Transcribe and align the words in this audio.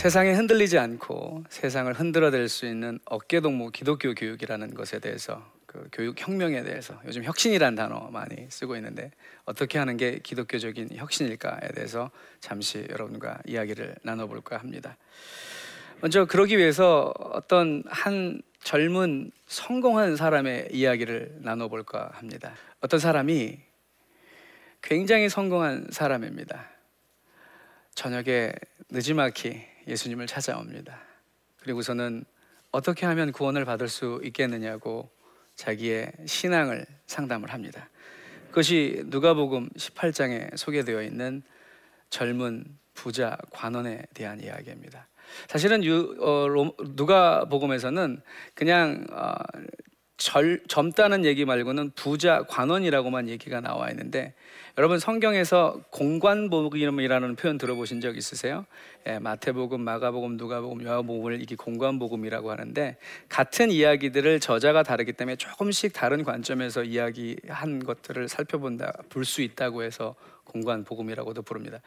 세상에 0.00 0.32
흔들리지 0.32 0.78
않고 0.78 1.44
세상을 1.50 1.92
흔들어댈 1.92 2.48
수 2.48 2.64
있는 2.64 2.98
어깨동무 3.04 3.70
기독교 3.70 4.14
교육이라는 4.14 4.72
것에 4.72 4.98
대해서 4.98 5.46
그 5.66 5.90
교육 5.92 6.18
혁명에 6.18 6.62
대해서 6.62 6.98
요즘 7.04 7.22
혁신이란 7.22 7.74
단어 7.74 8.08
많이 8.10 8.46
쓰고 8.48 8.76
있는데 8.76 9.10
어떻게 9.44 9.76
하는 9.78 9.98
게 9.98 10.18
기독교적인 10.22 10.96
혁신일까에 10.96 11.72
대해서 11.74 12.10
잠시 12.40 12.86
여러분과 12.88 13.40
이야기를 13.44 13.96
나눠볼까 14.02 14.56
합니다. 14.56 14.96
먼저 16.00 16.24
그러기 16.24 16.56
위해서 16.56 17.12
어떤 17.18 17.82
한 17.86 18.40
젊은 18.62 19.30
성공한 19.48 20.16
사람의 20.16 20.68
이야기를 20.72 21.40
나눠볼까 21.42 22.12
합니다. 22.14 22.54
어떤 22.80 22.98
사람이 22.98 23.58
굉장히 24.80 25.28
성공한 25.28 25.88
사람입니다. 25.90 26.70
저녁에 27.94 28.54
늦지막히 28.88 29.68
예수님을 29.86 30.26
찾아옵니다. 30.26 31.00
그리고서는 31.60 32.24
어떻게 32.72 33.06
하면 33.06 33.32
구원을 33.32 33.64
받을 33.64 33.88
수 33.88 34.20
있겠느냐고 34.24 35.10
자기의 35.56 36.12
신앙을 36.26 36.86
상담을 37.06 37.52
합니다. 37.52 37.88
그것이 38.48 39.02
누가복음 39.06 39.68
18장에 39.70 40.56
소개되어 40.56 41.02
있는 41.02 41.42
젊은 42.08 42.64
부자 42.94 43.36
관원에 43.50 44.02
대한 44.14 44.40
이야기입니다. 44.40 45.06
사실은 45.48 45.84
유, 45.84 46.16
어, 46.20 46.48
누가복음에서는 46.96 48.20
그냥 48.54 49.06
어, 49.12 49.34
절, 50.20 50.60
젊다는 50.68 51.24
얘기 51.24 51.46
말고는 51.46 51.92
부자 51.94 52.42
관원이라고만 52.42 53.30
얘기가 53.30 53.62
나와 53.62 53.88
있는데 53.88 54.34
여러분 54.76 54.98
성경에서 54.98 55.80
공관복음이라는 55.90 57.36
표현 57.36 57.56
들어보신 57.56 58.02
적 58.02 58.18
있으세요? 58.18 58.66
예, 59.06 59.18
마태복음, 59.18 59.80
마가복음, 59.80 60.36
누가복음, 60.36 60.84
요한복음을 60.84 61.40
이게 61.40 61.56
공관복음이라고 61.56 62.50
하는데 62.50 62.98
같은 63.30 63.70
이야기들을 63.70 64.40
저자가 64.40 64.82
다르기 64.82 65.14
때문에 65.14 65.36
조금씩 65.36 65.94
다른 65.94 66.22
관점에서 66.22 66.84
이야기한 66.84 67.82
것들을 67.82 68.28
살펴본다 68.28 68.92
볼 69.08 69.24
수 69.24 69.40
있다고 69.42 69.84
해서 69.84 70.16
공관복음이라고도 70.44 71.42
부릅니다. 71.42 71.80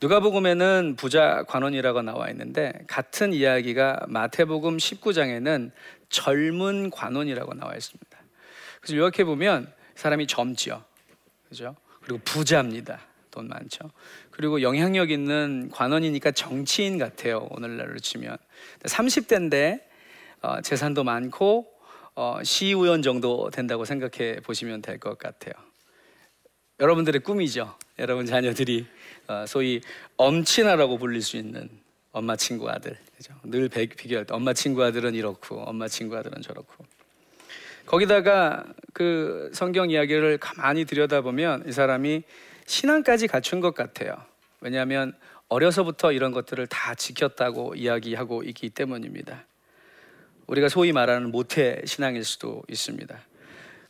누가복음에는 0.00 0.94
부자 0.96 1.44
관원이라고 1.46 2.00
나와 2.02 2.30
있는데 2.30 2.72
같은 2.86 3.34
이야기가 3.34 4.06
마태복음 4.08 4.78
19장에는 4.78 5.70
젊은 6.10 6.90
관원이라고 6.90 7.54
나와 7.54 7.74
있습니다. 7.74 8.18
그래서 8.80 8.96
요약해 8.96 9.24
보면 9.24 9.72
사람이 9.94 10.26
젊죠. 10.26 10.84
그죠? 11.48 11.76
그리고 12.02 12.20
부자입니다. 12.24 13.00
돈 13.30 13.48
많죠. 13.48 13.90
그리고 14.30 14.60
영향력 14.62 15.10
있는 15.10 15.70
관원이니까 15.72 16.32
정치인 16.32 16.98
같아요. 16.98 17.46
오늘날로 17.50 17.98
치면 17.98 18.36
30대인데 18.82 19.82
어, 20.42 20.60
재산도 20.60 21.04
많고 21.04 21.68
어, 22.14 22.42
시의원 22.42 23.02
정도 23.02 23.50
된다고 23.50 23.84
생각해 23.84 24.40
보시면 24.40 24.82
될 24.82 24.98
것 24.98 25.18
같아요. 25.18 25.54
여러분들의 26.80 27.20
꿈이죠. 27.20 27.76
여러분 27.98 28.26
자녀들이 28.26 28.86
어, 29.28 29.44
소위 29.46 29.80
엄친아라고 30.16 30.98
불릴 30.98 31.22
수 31.22 31.36
있는 31.36 31.68
엄마 32.12 32.36
친구 32.36 32.68
아들. 32.68 32.96
그죠? 33.16 33.34
늘 33.44 33.68
비교할 33.68 34.24
때 34.26 34.34
엄마 34.34 34.52
친구 34.52 34.82
아들은 34.82 35.14
이렇고 35.14 35.60
엄마 35.62 35.88
친구 35.88 36.16
아들은 36.16 36.42
저렇고. 36.42 36.84
거기다가 37.86 38.64
그 38.92 39.50
성경 39.52 39.90
이야기를 39.90 40.38
가만히 40.38 40.84
들여다보면 40.84 41.64
이 41.68 41.72
사람이 41.72 42.22
신앙까지 42.66 43.26
갖춘 43.26 43.60
것 43.60 43.74
같아요. 43.74 44.14
왜냐하면 44.60 45.14
어려서부터 45.48 46.12
이런 46.12 46.30
것들을 46.30 46.66
다 46.68 46.94
지켰다고 46.94 47.74
이야기하고 47.74 48.44
있기 48.44 48.70
때문입니다. 48.70 49.44
우리가 50.46 50.68
소위 50.68 50.92
말하는 50.92 51.30
모태 51.30 51.82
신앙일 51.84 52.24
수도 52.24 52.62
있습니다. 52.68 53.18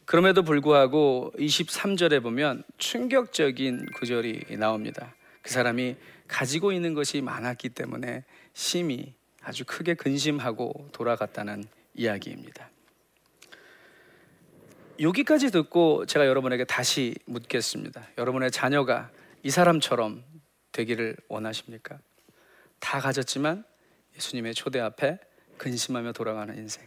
그럼에도 0.04 0.42
불구하고 0.42 1.32
23절에 1.38 2.22
보면 2.22 2.64
충격적인 2.78 3.86
구절이 3.96 4.56
나옵니다. 4.58 5.14
그 5.42 5.50
사람이 5.50 5.96
가지고 6.30 6.70
있는 6.72 6.94
것이 6.94 7.20
많았기 7.20 7.70
때문에 7.70 8.24
심히 8.54 9.14
아주 9.42 9.64
크게 9.66 9.94
근심하고 9.94 10.88
돌아갔다는 10.92 11.64
이야기입니다. 11.94 12.70
여기까지 15.00 15.50
듣고 15.50 16.06
제가 16.06 16.26
여러분에게 16.26 16.64
다시 16.64 17.16
묻겠습니다. 17.26 18.06
여러분의 18.16 18.50
자녀가 18.50 19.10
이 19.42 19.50
사람처럼 19.50 20.22
되기를 20.72 21.16
원하십니까? 21.28 21.98
다 22.78 23.00
가졌지만 23.00 23.64
예수님의 24.14 24.54
초대 24.54 24.78
앞에 24.78 25.18
근심하며 25.56 26.12
돌아가는 26.12 26.56
인생. 26.56 26.86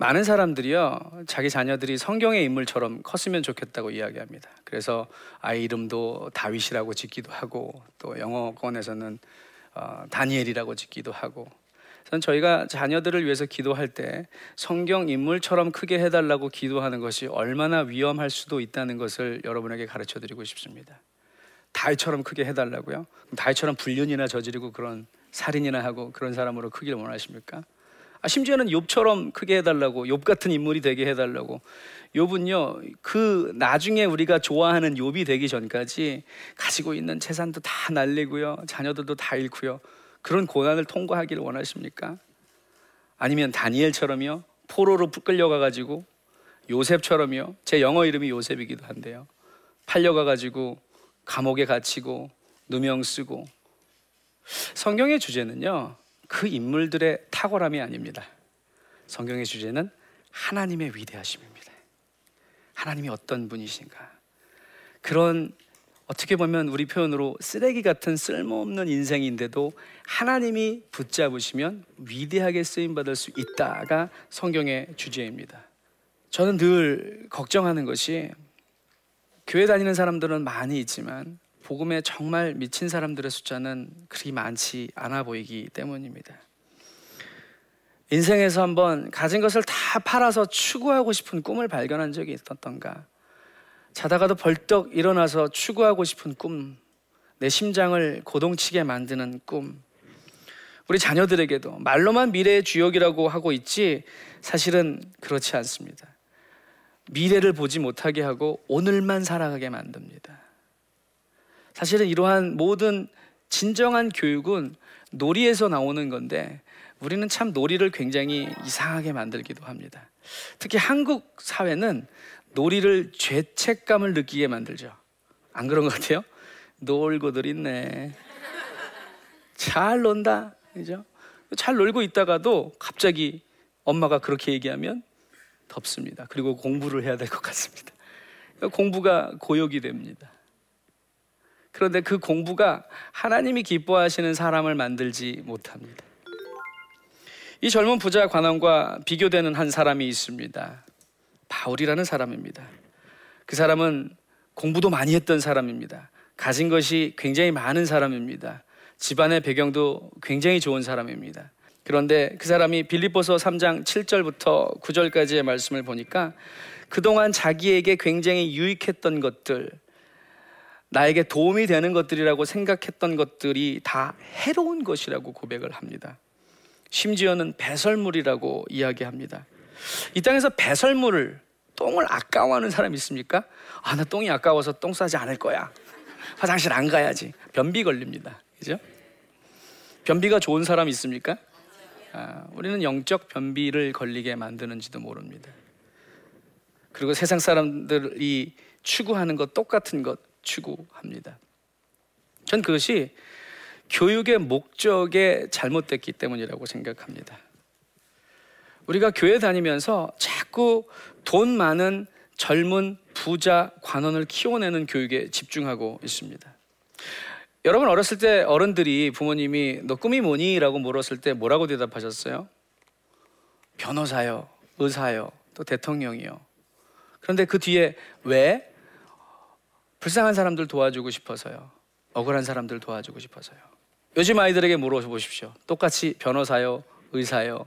많은 0.00 0.24
사람들이요, 0.24 1.24
자기 1.26 1.50
자녀들이 1.50 1.98
성경의 1.98 2.42
인물처럼 2.44 3.02
컸으면 3.02 3.42
좋겠다고 3.42 3.90
이야기합니다. 3.90 4.48
그래서 4.64 5.06
아이 5.40 5.64
이름도 5.64 6.30
다윗이라고 6.32 6.94
짓기도 6.94 7.30
하고, 7.30 7.82
또 7.98 8.18
영어권에서는 8.18 9.18
어, 9.74 10.04
다니엘이라고 10.08 10.74
짓기도 10.74 11.12
하고. 11.12 11.50
전 12.10 12.22
저희가 12.22 12.66
자녀들을 12.66 13.26
위해서 13.26 13.44
기도할 13.44 13.88
때 13.88 14.26
성경 14.56 15.10
인물처럼 15.10 15.70
크게 15.70 15.98
해달라고 15.98 16.48
기도하는 16.48 17.00
것이 17.00 17.26
얼마나 17.26 17.80
위험할 17.80 18.30
수도 18.30 18.60
있다는 18.60 18.96
것을 18.96 19.42
여러분에게 19.44 19.84
가르쳐 19.84 20.18
드리고 20.18 20.44
싶습니다. 20.44 20.98
다윗처럼 21.72 22.22
크게 22.22 22.46
해달라고요? 22.46 23.04
다윗처럼 23.36 23.76
불륜이나 23.76 24.28
저지르고 24.28 24.72
그런 24.72 25.06
살인이나 25.30 25.84
하고 25.84 26.10
그런 26.10 26.32
사람으로 26.32 26.70
크기를 26.70 26.96
원하십니까? 26.96 27.64
아, 28.22 28.28
심지어는 28.28 28.66
욥처럼 28.66 29.32
크게 29.32 29.58
해달라고 29.58 30.06
욥 30.06 30.24
같은 30.24 30.50
인물이 30.50 30.80
되게 30.80 31.06
해달라고. 31.06 31.60
욥은요 32.14 32.96
그 33.02 33.52
나중에 33.54 34.04
우리가 34.04 34.40
좋아하는 34.40 34.94
욥이 34.94 35.26
되기 35.26 35.48
전까지 35.48 36.24
가지고 36.56 36.94
있는 36.94 37.20
재산도 37.20 37.60
다 37.60 37.92
날리고요 37.92 38.56
자녀들도 38.66 39.14
다 39.14 39.36
잃고요. 39.36 39.80
그런 40.22 40.46
고난을 40.46 40.84
통과하기를 40.84 41.42
원하십니까? 41.42 42.18
아니면 43.16 43.52
다니엘처럼요 43.52 44.42
포로로 44.68 45.10
끌려가 45.10 45.58
가지고 45.58 46.04
요셉처럼요 46.68 47.54
제 47.64 47.80
영어 47.80 48.04
이름이 48.04 48.28
요셉이기도 48.28 48.84
한데요. 48.84 49.26
팔려가 49.86 50.24
가지고 50.24 50.78
감옥에 51.24 51.64
갇히고 51.64 52.30
누명 52.68 53.02
쓰고. 53.02 53.44
성경의 54.74 55.20
주제는요 55.20 55.96
그 56.30 56.46
인물들의 56.46 57.26
탁월함이 57.32 57.80
아닙니다. 57.80 58.24
성경의 59.08 59.44
주제는 59.44 59.90
하나님의 60.30 60.94
위대하심입니다. 60.94 61.72
하나님이 62.72 63.08
어떤 63.08 63.48
분이신가? 63.48 64.12
그런 65.00 65.52
어떻게 66.06 66.36
보면 66.36 66.68
우리 66.68 66.86
표현으로 66.86 67.36
쓰레기 67.40 67.82
같은 67.82 68.16
쓸모없는 68.16 68.86
인생인데도 68.86 69.72
하나님이 70.06 70.84
붙잡으시면 70.92 71.84
위대하게 71.96 72.62
쓰임 72.62 72.94
받을 72.94 73.16
수 73.16 73.32
있다가 73.36 74.08
성경의 74.28 74.94
주제입니다. 74.96 75.66
저는 76.30 76.58
늘 76.58 77.26
걱정하는 77.28 77.84
것이 77.84 78.30
교회 79.48 79.66
다니는 79.66 79.94
사람들은 79.94 80.44
많이 80.44 80.78
있지만 80.78 81.40
복음에 81.70 82.00
정말 82.00 82.54
미친 82.54 82.88
사람들의 82.88 83.30
숫자는 83.30 83.92
그리 84.08 84.32
많지 84.32 84.90
않아 84.96 85.22
보이기 85.22 85.68
때문입니다. 85.72 86.34
인생에서 88.10 88.60
한번 88.60 89.12
가진 89.12 89.40
것을 89.40 89.62
다 89.62 90.00
팔아서 90.00 90.46
추구하고 90.46 91.12
싶은 91.12 91.42
꿈을 91.42 91.68
발견한 91.68 92.10
적이 92.10 92.32
있었던가? 92.32 93.06
자다가도 93.92 94.34
벌떡 94.34 94.96
일어나서 94.96 95.46
추구하고 95.46 96.02
싶은 96.02 96.34
꿈, 96.34 96.76
내 97.38 97.48
심장을 97.48 98.20
고동치게 98.24 98.82
만드는 98.82 99.38
꿈. 99.44 99.80
우리 100.88 100.98
자녀들에게도 100.98 101.78
말로만 101.78 102.32
미래의 102.32 102.64
주역이라고 102.64 103.28
하고 103.28 103.52
있지 103.52 104.02
사실은 104.40 105.00
그렇지 105.20 105.54
않습니다. 105.58 106.08
미래를 107.12 107.52
보지 107.52 107.78
못하게 107.78 108.22
하고 108.22 108.60
오늘만 108.66 109.22
살아가게 109.22 109.68
만듭니다. 109.68 110.49
사실은 111.80 112.08
이러한 112.08 112.58
모든 112.58 113.08
진정한 113.48 114.10
교육은 114.10 114.74
놀이에서 115.12 115.68
나오는 115.70 116.10
건데 116.10 116.60
우리는 116.98 117.26
참 117.26 117.54
놀이를 117.54 117.90
굉장히 117.90 118.46
이상하게 118.66 119.14
만들기도 119.14 119.64
합니다. 119.64 120.10
특히 120.58 120.76
한국 120.76 121.38
사회는 121.38 122.06
놀이를 122.52 123.12
죄책감을 123.16 124.12
느끼게 124.12 124.46
만들죠. 124.46 124.94
안 125.54 125.68
그런 125.68 125.84
것 125.88 125.94
같아요? 125.94 126.22
놀고들 126.80 127.46
있네. 127.46 128.14
잘 129.56 130.02
논다. 130.02 130.54
그죠? 130.74 131.06
잘 131.56 131.76
놀고 131.76 132.02
있다가도 132.02 132.72
갑자기 132.78 133.42
엄마가 133.84 134.18
그렇게 134.18 134.52
얘기하면 134.52 135.02
덥습니다. 135.68 136.26
그리고 136.28 136.56
공부를 136.56 137.04
해야 137.04 137.16
될 137.16 137.26
것 137.26 137.40
같습니다. 137.40 137.94
공부가 138.70 139.32
고역이 139.40 139.80
됩니다. 139.80 140.30
그런데 141.72 142.00
그 142.00 142.18
공부가 142.18 142.84
하나님이 143.12 143.62
기뻐하시는 143.62 144.34
사람을 144.34 144.74
만들지 144.74 145.42
못합니다. 145.44 146.04
이 147.60 147.70
젊은 147.70 147.98
부자 147.98 148.26
관원과 148.26 149.00
비교되는 149.04 149.54
한 149.54 149.70
사람이 149.70 150.08
있습니다. 150.08 150.84
바울이라는 151.48 152.04
사람입니다. 152.04 152.66
그 153.46 153.56
사람은 153.56 154.10
공부도 154.54 154.90
많이 154.90 155.14
했던 155.14 155.40
사람입니다. 155.40 156.10
가진 156.36 156.68
것이 156.68 157.14
굉장히 157.18 157.50
많은 157.50 157.84
사람입니다. 157.84 158.64
집안의 158.98 159.40
배경도 159.40 160.10
굉장히 160.22 160.60
좋은 160.60 160.82
사람입니다. 160.82 161.50
그런데 161.84 162.36
그 162.38 162.46
사람이 162.46 162.84
빌립보서 162.84 163.36
3장 163.36 163.84
7절부터 163.84 164.80
9절까지의 164.80 165.42
말씀을 165.42 165.82
보니까 165.82 166.32
그동안 166.88 167.32
자기에게 167.32 167.96
굉장히 167.98 168.56
유익했던 168.56 169.20
것들, 169.20 169.70
나에게 170.90 171.24
도움이 171.24 171.66
되는 171.66 171.92
것들이라고 171.92 172.44
생각했던 172.44 173.16
것들이 173.16 173.80
다 173.84 174.14
해로운 174.34 174.84
것이라고 174.84 175.32
고백을 175.32 175.70
합니다. 175.70 176.18
심지어는 176.90 177.54
배설물이라고 177.56 178.66
이야기합니다. 178.68 179.46
이 180.14 180.20
땅에서 180.20 180.50
배설물을 180.50 181.40
똥을 181.76 182.06
아까워하는 182.08 182.70
사람 182.70 182.94
있습니까? 182.94 183.44
아, 183.82 183.96
나 183.96 184.04
똥이 184.04 184.28
아까워서 184.28 184.72
똥 184.72 184.92
싸지 184.92 185.16
않을 185.16 185.36
거야. 185.36 185.72
화장실 186.36 186.72
안 186.72 186.88
가야지. 186.88 187.32
변비 187.52 187.84
걸립니다. 187.84 188.42
그죠? 188.58 188.78
변비가 190.04 190.40
좋은 190.40 190.64
사람 190.64 190.88
있습니까? 190.88 191.36
아, 192.12 192.46
우리는 192.52 192.82
영적 192.82 193.28
변비를 193.28 193.92
걸리게 193.92 194.34
만드는지도 194.34 194.98
모릅니다. 194.98 195.50
그리고 196.92 197.14
세상 197.14 197.38
사람들이 197.38 198.54
추구하는 198.82 199.36
것 199.36 199.54
똑같은 199.54 200.02
것 200.02 200.29
추구합니다. 200.50 201.38
전 202.44 202.62
그것이 202.62 203.14
교육의 203.88 204.38
목적에 204.38 205.48
잘못됐기 205.50 206.12
때문이라고 206.12 206.66
생각합니다. 206.66 207.38
우리가 208.86 209.12
교회 209.12 209.38
다니면서 209.38 210.12
자꾸 210.18 210.88
돈 211.24 211.56
많은 211.56 212.06
젊은 212.36 212.98
부자 213.14 213.70
관원을 213.82 214.24
키워내는 214.24 214.86
교육에 214.86 215.30
집중하고 215.30 216.00
있습니다. 216.02 216.56
여러분 217.66 217.88
어렸을 217.88 218.18
때 218.18 218.42
어른들이 218.42 219.10
부모님이 219.10 219.80
너 219.84 219.94
꿈이 219.94 220.20
뭐니?라고 220.20 220.78
물었을 220.78 221.18
때 221.20 221.34
뭐라고 221.34 221.66
대답하셨어요? 221.66 222.48
변호사요, 223.76 224.48
의사요, 224.78 225.30
또 225.54 225.62
대통령이요. 225.62 226.40
그런데 227.20 227.44
그 227.44 227.58
뒤에 227.58 227.94
왜 228.24 228.69
불쌍한 230.00 230.34
사람들 230.34 230.66
도와주고 230.66 231.10
싶어서요. 231.10 231.70
억울한 232.14 232.42
사람들 232.42 232.80
도와주고 232.80 233.18
싶어서요. 233.18 233.58
요즘 234.16 234.38
아이들에게 234.38 234.76
물어보십시오. 234.76 235.54
똑같이 235.66 236.14
변호사요, 236.18 236.82
의사요, 237.12 237.66